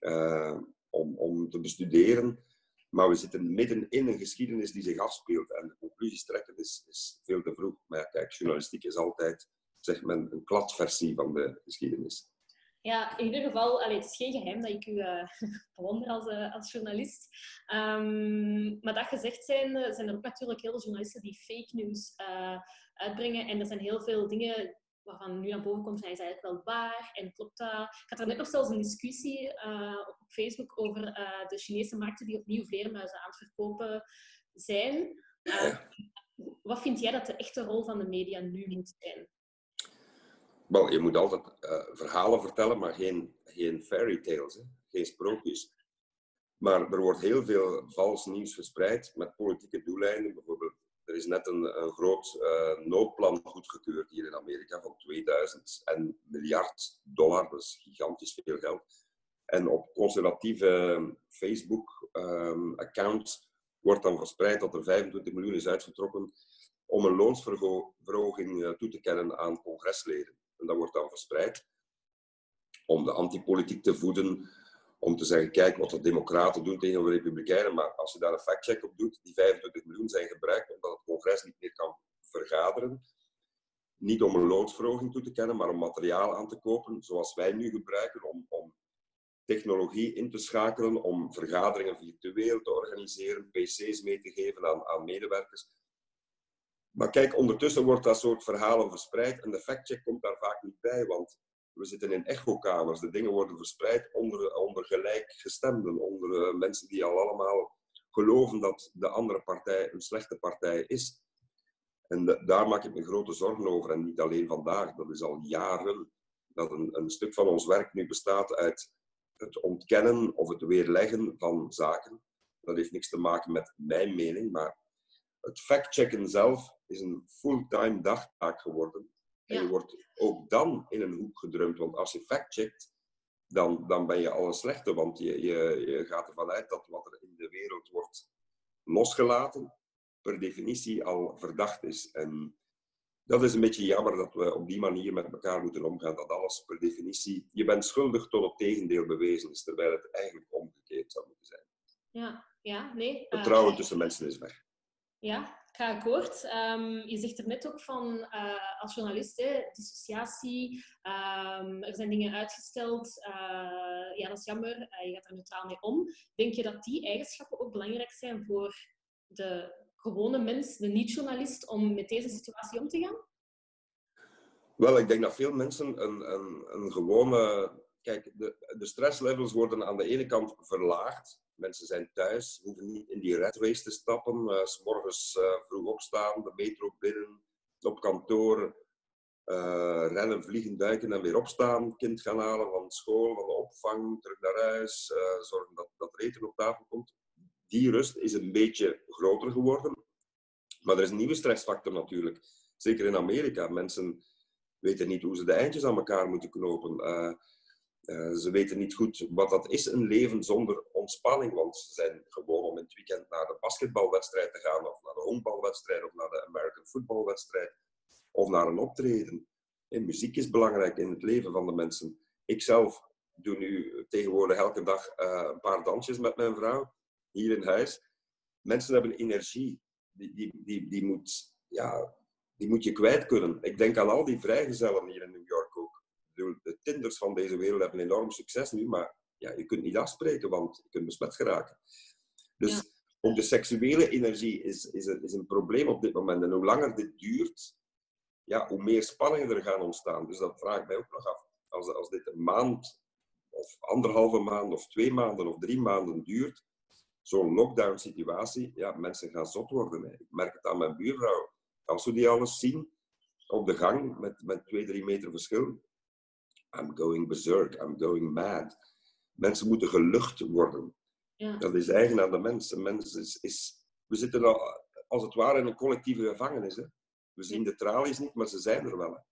uh, 0.00 0.60
om, 0.90 1.18
om 1.18 1.50
te 1.50 1.60
bestuderen. 1.60 2.44
Maar 2.94 3.08
we 3.08 3.14
zitten 3.14 3.54
midden 3.54 3.86
in 3.88 4.06
een 4.06 4.18
geschiedenis 4.18 4.72
die 4.72 4.82
zich 4.82 4.98
afspeelt. 4.98 5.52
En 5.52 5.68
de 5.68 5.76
conclusies 5.78 6.24
trekken 6.24 6.56
is, 6.56 6.84
is 6.86 7.20
veel 7.22 7.42
te 7.42 7.52
vroeg. 7.54 7.74
Maar 7.86 7.98
ja, 7.98 8.04
kijk, 8.04 8.32
journalistiek 8.32 8.84
is 8.84 8.96
altijd, 8.96 9.48
zegt 9.80 10.02
men, 10.02 10.28
een 10.32 10.44
kladversie 10.44 11.14
van 11.14 11.34
de 11.34 11.60
geschiedenis. 11.64 12.28
Ja, 12.80 13.18
in 13.18 13.24
ieder 13.24 13.42
geval, 13.42 13.82
allee, 13.82 13.96
het 13.96 14.04
is 14.04 14.16
geen 14.16 14.32
geheim 14.32 14.62
dat 14.62 14.70
ik 14.70 14.86
u 14.86 14.92
uh, 14.92 15.28
bewonder 15.76 16.08
als, 16.08 16.26
uh, 16.26 16.54
als 16.54 16.72
journalist. 16.72 17.28
Um, 17.74 18.78
maar 18.80 18.94
dat 18.94 19.06
gezegd 19.06 19.44
zijn, 19.44 19.94
zijn 19.94 20.08
er 20.08 20.14
ook 20.14 20.22
natuurlijk 20.22 20.60
heel 20.60 20.70
veel 20.70 20.82
journalisten 20.82 21.20
die 21.20 21.34
fake 21.34 21.68
news 21.70 22.14
uitbrengen. 22.94 23.46
En 23.46 23.60
er 23.60 23.66
zijn 23.66 23.80
heel 23.80 24.02
veel 24.02 24.28
dingen 24.28 24.76
waarvan 25.04 25.40
nu 25.40 25.48
naar 25.48 25.62
boven 25.62 25.82
komt, 25.82 26.02
hij 26.02 26.12
is 26.12 26.18
eigenlijk 26.18 26.54
wel 26.54 26.74
waar 26.74 27.10
en 27.12 27.32
klopt 27.32 27.58
dat. 27.58 27.82
Ik 27.82 28.04
had 28.06 28.20
er 28.20 28.26
net 28.26 28.36
nog 28.36 28.46
zelfs 28.46 28.68
een 28.68 28.82
discussie 28.82 29.52
uh, 29.66 30.08
op 30.08 30.26
Facebook 30.28 30.80
over 30.80 31.00
uh, 31.00 31.48
de 31.48 31.58
Chinese 31.58 31.96
markten 31.96 32.26
die 32.26 32.38
opnieuw 32.38 32.64
vleermuizen 32.64 33.18
aan 33.18 33.26
het 33.26 33.36
verkopen 33.36 34.04
zijn. 34.54 35.22
Uh, 35.42 35.76
wat 36.62 36.80
vind 36.80 37.00
jij 37.00 37.12
dat 37.12 37.26
de 37.26 37.36
echte 37.36 37.64
rol 37.64 37.84
van 37.84 37.98
de 37.98 38.08
media 38.08 38.40
nu 38.40 38.66
moet 38.68 38.94
zijn? 38.98 39.28
Je 40.90 40.98
moet 40.98 41.16
altijd 41.16 41.42
verhalen 41.92 42.40
vertellen, 42.40 42.78
maar 42.78 42.94
geen, 42.94 43.36
geen 43.44 43.82
fairy 43.82 44.20
tales, 44.20 44.54
hè? 44.54 44.62
geen 44.90 45.06
sprookjes. 45.06 45.72
Maar 46.56 46.92
er 46.92 47.00
wordt 47.00 47.20
heel 47.20 47.44
veel 47.44 47.84
vals 47.90 48.26
nieuws 48.26 48.54
verspreid 48.54 49.12
met 49.14 49.36
politieke 49.36 49.82
doeleinden, 49.82 50.34
bijvoorbeeld 50.34 50.74
er 51.04 51.14
is 51.14 51.26
net 51.26 51.46
een, 51.46 51.82
een 51.82 51.92
groot 51.92 52.36
uh, 52.40 52.78
noodplan 52.86 53.40
goedgekeurd 53.44 54.10
hier 54.10 54.26
in 54.26 54.34
Amerika 54.34 54.80
van 54.80 54.96
2000 54.96 55.82
en 55.84 56.18
miljard 56.22 57.00
dollar, 57.02 57.56
is 57.56 57.80
gigantisch 57.82 58.40
veel 58.44 58.58
geld. 58.58 58.82
En 59.44 59.68
op 59.68 59.94
conservatieve 59.94 61.16
Facebook-accounts 61.28 63.36
ehm, 63.36 63.44
wordt 63.80 64.02
dan 64.02 64.16
verspreid 64.16 64.60
dat 64.60 64.74
er 64.74 64.84
25 64.84 65.32
miljoen 65.32 65.54
is 65.54 65.68
uitgetrokken 65.68 66.32
om 66.86 67.04
een 67.04 67.16
loonsverhoging 67.16 68.62
uh, 68.62 68.70
toe 68.70 68.88
te 68.88 69.00
kennen 69.00 69.38
aan 69.38 69.62
congresleden. 69.62 70.34
En 70.56 70.66
dat 70.66 70.76
wordt 70.76 70.94
dan 70.94 71.08
verspreid 71.08 71.66
om 72.86 73.04
de 73.04 73.12
antipolitiek 73.12 73.82
te 73.82 73.94
voeden, 73.94 74.48
om 75.04 75.16
te 75.16 75.24
zeggen, 75.24 75.50
kijk 75.50 75.76
wat 75.76 75.90
de 75.90 76.00
democraten 76.00 76.64
doen 76.64 76.78
tegenover 76.78 77.10
de 77.10 77.16
republikeinen, 77.16 77.74
maar 77.74 77.94
als 77.94 78.12
je 78.12 78.18
daar 78.18 78.32
een 78.32 78.38
factcheck 78.38 78.84
op 78.84 78.98
doet, 78.98 79.20
die 79.22 79.34
25 79.34 79.84
miljoen 79.84 80.08
zijn 80.08 80.28
gebruikt 80.28 80.74
omdat 80.74 80.90
het 80.90 81.04
congres 81.04 81.42
niet 81.42 81.56
meer 81.58 81.72
kan 81.72 81.96
vergaderen. 82.20 83.02
Niet 83.96 84.22
om 84.22 84.34
een 84.34 84.46
loonsverhoging 84.46 85.12
toe 85.12 85.22
te 85.22 85.32
kennen, 85.32 85.56
maar 85.56 85.68
om 85.68 85.78
materiaal 85.78 86.36
aan 86.36 86.48
te 86.48 86.58
kopen, 86.58 87.02
zoals 87.02 87.34
wij 87.34 87.52
nu 87.52 87.70
gebruiken, 87.70 88.22
om, 88.22 88.46
om 88.48 88.74
technologie 89.44 90.14
in 90.14 90.30
te 90.30 90.38
schakelen, 90.38 91.02
om 91.02 91.32
vergaderingen 91.32 91.96
virtueel 91.96 92.60
te 92.60 92.70
organiseren, 92.70 93.50
pc's 93.50 94.02
mee 94.02 94.20
te 94.20 94.30
geven 94.30 94.66
aan, 94.66 94.86
aan 94.86 95.04
medewerkers. 95.04 95.70
Maar 96.90 97.10
kijk, 97.10 97.36
ondertussen 97.36 97.84
wordt 97.84 98.04
dat 98.04 98.18
soort 98.18 98.44
verhalen 98.44 98.90
verspreid 98.90 99.42
en 99.42 99.50
de 99.50 99.60
factcheck 99.60 100.04
komt 100.04 100.22
daar 100.22 100.38
vaak 100.38 100.62
niet 100.62 100.80
bij, 100.80 101.06
want 101.06 101.38
we 101.74 101.84
zitten 101.84 102.12
in 102.12 102.24
echokamers. 102.24 103.00
De 103.00 103.10
dingen 103.10 103.30
worden 103.30 103.56
verspreid 103.56 104.14
onder, 104.14 104.54
onder 104.54 104.84
gelijkgestemden, 104.84 106.00
onder 106.00 106.30
uh, 106.30 106.58
mensen 106.58 106.88
die 106.88 107.04
al 107.04 107.18
allemaal 107.18 107.76
geloven 108.10 108.60
dat 108.60 108.90
de 108.92 109.08
andere 109.08 109.42
partij 109.42 109.92
een 109.92 110.00
slechte 110.00 110.38
partij 110.38 110.84
is. 110.86 111.22
En 112.06 112.24
daar 112.46 112.68
maak 112.68 112.84
ik 112.84 112.94
me 112.94 113.04
grote 113.04 113.32
zorgen 113.32 113.66
over. 113.66 113.90
En 113.90 114.04
niet 114.04 114.20
alleen 114.20 114.46
vandaag, 114.46 114.94
dat 114.94 115.10
is 115.10 115.22
al 115.22 115.38
jaren 115.42 116.12
dat 116.46 116.70
een, 116.70 116.88
een 116.98 117.10
stuk 117.10 117.34
van 117.34 117.48
ons 117.48 117.66
werk 117.66 117.92
nu 117.92 118.06
bestaat 118.06 118.54
uit 118.54 118.92
het 119.36 119.60
ontkennen 119.60 120.36
of 120.36 120.48
het 120.48 120.62
weerleggen 120.62 121.34
van 121.38 121.72
zaken. 121.72 122.22
dat 122.60 122.76
heeft 122.76 122.92
niks 122.92 123.08
te 123.08 123.16
maken 123.16 123.52
met 123.52 123.72
mijn 123.76 124.14
mening, 124.14 124.52
maar 124.52 124.78
het 125.40 125.60
factchecken 125.60 126.28
zelf 126.28 126.74
is 126.86 127.00
een 127.00 127.24
fulltime 127.26 128.00
dagtaak 128.00 128.60
geworden. 128.60 129.13
En 129.46 129.62
je 129.62 129.68
wordt 129.68 130.06
ook 130.14 130.50
dan 130.50 130.86
in 130.88 131.00
een 131.00 131.12
hoek 131.12 131.38
gedrumd, 131.38 131.78
want 131.78 131.96
als 131.96 132.12
je 132.12 132.24
factcheckt, 132.24 132.92
dan, 133.46 133.84
dan 133.86 134.06
ben 134.06 134.20
je 134.20 134.30
al 134.30 134.46
een 134.46 134.52
slechte, 134.52 134.94
want 134.94 135.18
je, 135.18 135.42
je, 135.42 135.84
je 135.86 136.04
gaat 136.04 136.28
ervan 136.28 136.50
uit 136.50 136.68
dat 136.68 136.86
wat 136.86 137.06
er 137.06 137.22
in 137.22 137.34
de 137.36 137.48
wereld 137.48 137.88
wordt 137.88 138.30
losgelaten, 138.82 139.74
per 140.20 140.40
definitie 140.40 141.04
al 141.04 141.38
verdacht 141.38 141.82
is. 141.82 142.10
En 142.10 142.58
dat 143.22 143.42
is 143.42 143.54
een 143.54 143.60
beetje 143.60 143.84
jammer 143.84 144.16
dat 144.16 144.34
we 144.34 144.54
op 144.54 144.66
die 144.66 144.80
manier 144.80 145.12
met 145.12 145.32
elkaar 145.32 145.62
moeten 145.62 145.84
omgaan. 145.84 146.16
Dat 146.16 146.28
alles 146.28 146.64
per 146.66 146.78
definitie, 146.78 147.48
je 147.52 147.64
bent 147.64 147.84
schuldig 147.84 148.28
tot 148.28 148.44
het 148.44 148.56
tegendeel 148.56 149.06
bewezen 149.06 149.50
is, 149.50 149.62
terwijl 149.62 149.92
het 149.92 150.10
eigenlijk 150.10 150.46
omgekeerd 150.54 151.12
zou 151.12 151.26
moeten 151.26 151.46
zijn. 151.46 151.64
Ja, 152.10 152.44
ja 152.62 152.94
nee. 152.94 153.26
Vertrouwen 153.28 153.70
uh, 153.70 153.76
tussen 153.76 153.98
mensen 153.98 154.26
is 154.26 154.38
weg. 154.38 154.64
Ja, 155.18 155.63
ik 155.74 156.02
ga. 156.02 156.74
Um, 156.74 157.08
je 157.08 157.18
zegt 157.18 157.38
er 157.38 157.46
net 157.46 157.66
ook 157.66 157.80
van, 157.80 158.16
uh, 158.16 158.80
als 158.80 158.94
journalist, 158.94 159.36
hè, 159.36 159.62
dissociatie, 159.72 160.84
um, 161.02 161.82
er 161.82 161.94
zijn 161.94 162.10
dingen 162.10 162.34
uitgesteld. 162.34 163.18
Uh, 163.28 164.18
ja, 164.18 164.28
dat 164.28 164.38
is 164.38 164.44
jammer. 164.44 164.78
je 164.78 165.12
gaat 165.14 165.28
er 165.28 165.34
neutraal 165.34 165.66
mee 165.66 165.80
om. 165.80 166.08
Denk 166.34 166.54
je 166.54 166.62
dat 166.62 166.82
die 166.82 167.06
eigenschappen 167.06 167.60
ook 167.60 167.72
belangrijk 167.72 168.10
zijn 168.10 168.44
voor 168.44 168.74
de 169.26 169.82
gewone 169.96 170.38
mens, 170.38 170.76
de 170.76 170.88
niet-journalist, 170.88 171.68
om 171.68 171.94
met 171.94 172.08
deze 172.08 172.28
situatie 172.28 172.80
om 172.80 172.88
te 172.88 172.98
gaan? 172.98 173.16
Wel, 174.76 174.98
ik 174.98 175.08
denk 175.08 175.22
dat 175.22 175.34
veel 175.34 175.52
mensen 175.52 176.02
een, 176.02 176.32
een, 176.32 176.64
een 176.68 176.92
gewone... 176.92 177.72
Kijk, 178.00 178.30
de, 178.34 178.74
de 178.78 178.86
stresslevels 178.86 179.52
worden 179.52 179.86
aan 179.86 179.96
de 179.96 180.04
ene 180.04 180.26
kant 180.26 180.54
verlaagd. 180.56 181.43
Mensen 181.54 181.86
zijn 181.86 182.10
thuis, 182.12 182.60
hoeven 182.62 182.92
niet 182.92 183.08
in 183.08 183.20
die 183.20 183.36
red 183.36 183.52
te 183.82 183.90
stappen. 183.90 184.48
Uh, 184.48 184.64
s 184.64 184.82
morgens 184.84 185.36
uh, 185.40 185.44
vroeg 185.68 185.86
opstaan, 185.86 186.42
de 186.42 186.52
metro 186.56 186.94
binnen, 186.98 187.42
op 187.80 188.00
kantoor, 188.00 188.76
uh, 189.44 190.06
rennen, 190.08 190.44
vliegen, 190.44 190.76
duiken 190.76 191.12
en 191.12 191.22
weer 191.22 191.36
opstaan. 191.36 191.96
Kind 191.96 192.20
gaan 192.20 192.38
halen 192.38 192.70
van 192.70 192.90
school, 192.90 193.34
van 193.34 193.46
de 193.46 193.52
opvang, 193.52 194.22
terug 194.22 194.40
naar 194.40 194.62
huis. 194.62 195.06
zorgen 195.40 195.74
dat, 195.74 195.88
dat 195.96 196.12
er 196.12 196.26
eten 196.26 196.48
op 196.48 196.56
tafel 196.56 196.86
komt 196.88 197.14
die 197.66 197.90
rust 197.90 198.16
is 198.16 198.32
een 198.32 198.52
beetje 198.52 199.02
groter 199.08 199.50
geworden. 199.50 200.04
Maar 200.80 200.96
er 200.96 201.02
is 201.02 201.10
een 201.10 201.16
nieuwe 201.16 201.34
stressfactor 201.34 201.92
natuurlijk. 201.92 202.40
Zeker 202.76 203.06
in 203.06 203.16
Amerika. 203.16 203.68
Mensen 203.68 204.22
weten 204.78 205.08
niet 205.08 205.22
hoe 205.22 205.36
ze 205.36 205.44
de 205.44 205.52
eindjes 205.52 205.84
aan 205.84 205.96
elkaar 205.96 206.28
moeten 206.28 206.50
knopen. 206.50 206.96
Uh, 208.06 208.32
ze 208.32 208.50
weten 208.50 208.78
niet 208.78 208.94
goed 208.94 209.26
wat 209.30 209.50
dat 209.50 209.70
is, 209.70 209.86
een 209.86 210.06
leven 210.06 210.42
zonder 210.42 210.84
ontspanning. 210.92 211.52
Want 211.52 211.76
ze 211.76 211.94
zijn 211.94 212.24
gewoon 212.28 212.64
om 212.64 212.78
in 212.78 212.84
het 212.84 212.94
weekend 212.94 213.30
naar 213.30 213.46
de 213.46 213.56
basketbalwedstrijd 213.60 214.54
te 214.54 214.60
gaan, 214.60 214.86
of 214.86 215.02
naar 215.02 215.14
de 215.14 215.20
honkbalwedstrijd, 215.20 216.04
of 216.04 216.14
naar 216.14 216.30
de 216.30 216.46
American 216.46 216.86
footballwedstrijd, 216.86 217.74
of 218.30 218.48
naar 218.48 218.66
een 218.66 218.78
optreden. 218.78 219.48
En 219.88 220.04
muziek 220.04 220.36
is 220.36 220.50
belangrijk 220.50 220.96
in 220.96 221.10
het 221.10 221.22
leven 221.22 221.52
van 221.52 221.66
de 221.66 221.72
mensen. 221.72 222.18
Ik 222.44 222.62
zelf 222.62 223.02
doe 223.34 223.56
nu 223.56 224.04
tegenwoordig 224.08 224.56
elke 224.56 224.82
dag 224.82 225.12
uh, 225.16 225.50
een 225.52 225.60
paar 225.60 225.84
dansjes 225.84 226.18
met 226.18 226.36
mijn 226.36 226.54
vrouw 226.54 226.92
hier 227.30 227.56
in 227.56 227.64
huis. 227.64 228.02
Mensen 228.60 228.94
hebben 228.94 229.12
energie. 229.12 229.80
Die, 230.12 230.34
die, 230.34 230.62
die, 230.64 230.88
die, 230.88 231.04
moet, 231.04 231.54
ja, 231.68 232.14
die 232.56 232.68
moet 232.68 232.84
je 232.84 232.92
kwijt 232.92 233.26
kunnen. 233.26 233.58
Ik 233.60 233.78
denk 233.78 233.96
aan 233.96 234.08
al 234.08 234.24
die 234.24 234.40
vrijgezellen 234.40 235.06
hier 235.06 235.22
in 235.22 235.30
New 235.30 235.46
York 235.48 235.63
De 236.62 236.78
Tinders 236.82 237.18
van 237.18 237.34
deze 237.34 237.56
wereld 237.56 237.80
hebben 237.80 238.00
enorm 238.00 238.30
succes 238.30 238.70
nu, 238.70 238.86
maar 238.86 239.16
ja, 239.36 239.52
je 239.52 239.64
kunt 239.64 239.82
niet 239.82 239.96
afspreken, 239.96 240.50
want 240.50 240.80
je 240.82 240.88
kunt 240.90 241.04
besmet 241.04 241.34
geraken. 241.34 241.78
Dus 242.56 242.92
ook 243.20 243.36
de 243.36 243.42
seksuele 243.42 244.08
energie 244.08 244.62
is, 244.62 244.84
is, 244.84 245.06
een, 245.06 245.22
is 245.22 245.32
een 245.32 245.46
probleem 245.46 245.88
op 245.88 246.02
dit 246.02 246.12
moment. 246.12 246.42
En 246.42 246.50
hoe 246.50 246.64
langer 246.64 246.94
dit 246.94 247.18
duurt, 247.18 247.76
ja, 248.44 248.68
hoe 248.68 248.82
meer 248.82 249.02
spanningen 249.02 249.56
er 249.56 249.62
gaan 249.62 249.80
ontstaan. 249.80 250.26
Dus 250.26 250.38
dat 250.38 250.58
vraag 250.58 250.80
ik 250.80 250.86
mij 250.86 250.96
ook 250.96 251.10
nog 251.10 251.26
af. 251.26 251.46
Als, 251.68 251.94
als 251.94 252.08
dit 252.08 252.26
een 252.26 252.42
maand, 252.42 253.00
of 253.50 253.76
anderhalve 253.80 254.38
maand, 254.38 254.72
of 254.72 254.88
twee 254.88 255.12
maanden, 255.12 255.46
of 255.46 255.58
drie 255.58 255.80
maanden 255.80 256.22
duurt, 256.22 256.64
zo'n 257.22 257.54
lockdown-situatie, 257.54 258.72
ja, 258.74 258.92
mensen 258.92 259.30
gaan 259.30 259.46
zot 259.46 259.70
worden. 259.70 260.12
Ik 260.12 260.26
merk 260.30 260.54
het 260.54 260.66
aan 260.66 260.78
mijn 260.78 260.96
buurvrouw. 260.96 261.52
Als 261.84 262.04
we 262.04 262.12
die 262.12 262.28
alles 262.28 262.58
zien 262.58 262.92
op 263.46 263.66
de 263.66 263.76
gang 263.76 264.18
met, 264.18 264.42
met 264.42 264.66
twee, 264.66 264.86
drie 264.86 265.04
meter 265.04 265.30
verschil, 265.30 265.82
I'm 266.78 266.96
going 266.96 267.28
berserk, 267.28 267.74
I'm 267.74 267.98
going 267.98 268.32
mad. 268.32 268.76
Mensen 269.32 269.68
moeten 269.68 269.88
gelucht 269.88 270.40
worden. 270.40 270.94
Ja. 271.36 271.56
Dat 271.56 271.74
is 271.74 271.88
eigen 271.88 272.20
aan 272.20 272.30
de 272.30 272.38
mens. 272.38 272.72
Een 272.72 272.82
mens 272.82 273.14
is, 273.14 273.36
is, 273.36 273.86
we 274.06 274.16
zitten 274.16 274.44
al, 274.44 274.60
als 275.08 275.22
het 275.22 275.34
ware 275.34 275.58
in 275.58 275.66
een 275.66 275.74
collectieve 275.74 276.28
gevangenis. 276.28 276.76
Hè. 276.76 276.84
We 277.32 277.42
zien 277.42 277.64
de 277.64 277.74
tralies 277.74 278.18
niet, 278.18 278.34
maar 278.34 278.46
ze 278.46 278.58
zijn 278.58 278.86
er 278.86 278.96
wel. 278.96 279.24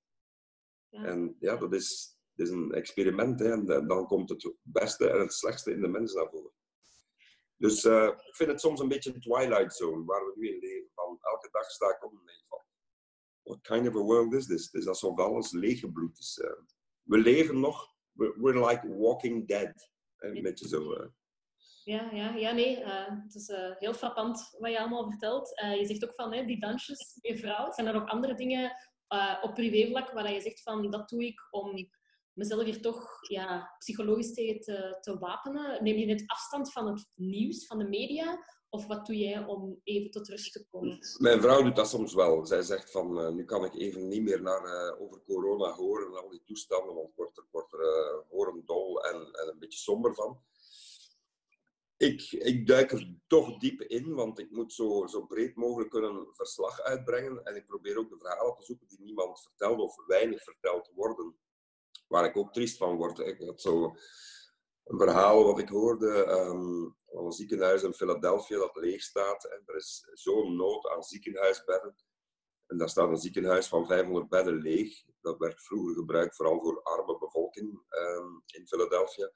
Ja. 0.89 1.05
En 1.05 1.37
ja, 1.39 1.57
dat 1.57 1.75
is, 1.75 2.19
dat 2.35 2.47
is 2.47 2.53
een 2.53 2.73
experiment. 2.73 3.41
Hè. 3.41 3.53
En 3.53 3.87
dan 3.87 4.07
komt 4.07 4.29
het 4.29 4.55
beste 4.63 5.11
en 5.11 5.21
het 5.21 5.33
slechtste 5.33 5.73
in 5.73 5.81
de 5.81 5.89
mens 5.89 6.15
naar 6.15 6.29
voren. 6.31 6.53
Dus 7.57 7.85
uh, 7.85 8.07
ik 8.07 8.37
vind 8.37 8.51
het 8.51 8.61
soms 8.61 8.81
een 8.81 8.89
beetje 8.89 9.15
een 9.15 9.21
twilight 9.21 9.75
zone 9.75 10.05
waar 10.05 10.25
we 10.25 10.33
nu 10.37 10.49
in 10.49 10.59
leven. 10.59 10.91
Van 10.95 11.19
elke 11.21 11.49
dag 11.51 11.71
sta 11.71 11.89
ik 11.89 12.05
op 12.05 12.13
en 12.13 12.27
denk 12.27 12.45
van, 12.49 12.59
what 13.43 13.61
kind 13.61 13.89
of 13.89 13.95
a 13.95 14.05
world 14.05 14.33
is 14.33 14.47
this? 14.47 14.65
Het 14.65 14.75
is 14.75 14.87
alsof 14.87 15.19
alles 15.19 15.53
leeggebloed 15.53 16.19
is. 16.19 16.41
Uh, 16.43 16.51
we 17.03 17.19
leven 17.19 17.61
nog, 17.61 17.95
we're, 18.13 18.35
we're 18.41 18.67
like 18.67 18.97
walking 18.97 19.49
dead. 19.49 19.91
Een 20.17 20.43
beetje 20.43 20.69
zo. 20.69 20.93
Uh. 20.93 21.07
Ja, 21.85 22.11
ja, 22.13 22.35
ja, 22.35 22.53
nee. 22.53 22.85
het 22.85 23.35
is 23.35 23.53
heel 23.79 23.95
frappant 23.95 24.57
wat 24.59 24.71
je 24.71 24.79
allemaal 24.79 25.11
vertelt. 25.11 25.49
je 25.79 25.87
zegt 25.87 26.05
ook 26.05 26.15
van 26.15 26.33
hè, 26.33 26.45
die 26.45 26.61
dansjes, 26.61 27.19
je 27.21 27.39
vrouw. 27.39 27.73
Zijn 27.73 27.87
er 27.87 27.95
ook 27.95 28.09
andere 28.09 28.35
dingen 28.35 28.73
op 29.43 29.55
privévlak 29.55 30.13
waar 30.13 30.33
je 30.33 30.41
zegt 30.41 30.63
van 30.63 30.91
dat 30.91 31.09
doe 31.09 31.27
ik 31.27 31.41
om 31.51 31.89
mezelf 32.33 32.65
hier 32.65 32.81
toch 32.81 33.29
ja, 33.29 33.75
psychologisch 33.79 34.35
tegen 34.35 34.61
te, 34.61 34.99
te 35.01 35.19
wapenen? 35.19 35.83
Neem 35.85 35.97
je 35.97 36.07
net 36.07 36.23
afstand 36.27 36.73
van 36.73 36.87
het 36.87 37.11
nieuws, 37.15 37.67
van 37.67 37.79
de 37.79 37.89
media? 37.89 38.45
Of 38.75 38.87
wat 38.87 39.07
doe 39.07 39.17
jij 39.17 39.45
om 39.45 39.81
even 39.85 40.11
tot 40.11 40.29
rust 40.29 40.53
te 40.53 40.67
komen? 40.71 40.99
Mijn 41.19 41.41
vrouw 41.41 41.63
doet 41.63 41.77
dat 41.77 41.89
soms 41.89 42.15
wel. 42.15 42.47
Zij 42.47 42.63
zegt 42.63 42.91
van, 42.91 43.19
uh, 43.21 43.29
nu 43.29 43.45
kan 43.45 43.65
ik 43.65 43.75
even 43.75 44.09
niet 44.09 44.23
meer 44.23 44.43
naar, 44.43 44.65
uh, 44.65 45.01
over 45.01 45.23
corona 45.23 45.73
horen 45.73 46.07
en 46.07 46.23
al 46.23 46.29
die 46.29 46.43
toestanden, 46.45 46.95
want 46.95 47.09
ik 47.09 47.15
word 47.15 47.37
er, 47.37 47.45
word 47.51 47.73
er 47.73 47.81
uh, 47.81 48.31
horendol 48.31 49.05
en, 49.05 49.15
en 49.15 49.49
een 49.49 49.59
beetje 49.59 49.79
somber 49.79 50.15
van. 50.15 50.41
Ik, 51.97 52.33
ik 52.33 52.67
duik 52.67 52.93
er 52.93 53.15
toch 53.27 53.59
diep 53.59 53.81
in, 53.81 54.15
want 54.15 54.39
ik 54.39 54.51
moet 54.51 54.73
zo, 54.73 55.07
zo 55.07 55.27
breed 55.27 55.57
mogelijk 55.57 55.91
kunnen 55.91 56.27
verslag 56.33 56.81
uitbrengen. 56.81 57.45
En 57.45 57.57
ik 57.57 57.67
probeer 57.67 57.99
ook 57.99 58.11
de 58.11 58.19
verhalen 58.19 58.57
te 58.57 58.65
zoeken 58.65 58.89
die 58.89 59.01
niemand 59.01 59.43
vertelt 59.43 59.81
of 59.81 60.07
weinig 60.07 60.43
verteld 60.43 60.91
worden 60.95 61.37
waar 62.09 62.25
ik 62.25 62.37
ook 62.37 62.53
triest 62.53 62.77
van 62.77 62.97
word. 62.97 63.19
Ik 63.19 63.41
had 63.41 63.61
zo 63.61 63.95
een 64.85 64.99
verhaal 64.99 65.45
wat 65.45 65.59
ik 65.59 65.69
hoorde 65.69 66.27
um, 66.27 66.97
van 67.07 67.25
een 67.25 67.33
ziekenhuis 67.33 67.83
in 67.83 67.95
Philadelphia 67.95 68.59
dat 68.59 68.77
leeg 68.77 69.03
staat. 69.03 69.45
En 69.45 69.63
er 69.67 69.77
is 69.77 70.09
zo'n 70.13 70.57
nood 70.57 70.89
aan 70.89 71.03
ziekenhuisbedden. 71.03 71.97
En 72.67 72.79
daar 72.79 72.89
staat 72.89 73.09
een 73.09 73.17
ziekenhuis 73.17 73.69
van 73.69 73.87
500 73.87 74.29
bedden 74.29 74.55
leeg. 74.55 75.05
Dat 75.21 75.39
werd 75.39 75.63
vroeger 75.63 75.95
gebruikt 75.95 76.37
vooral 76.37 76.61
voor 76.61 76.83
arme 76.83 77.19
bevolking 77.19 77.83
um, 77.89 78.43
in 78.47 78.67
Philadelphia. 78.67 79.33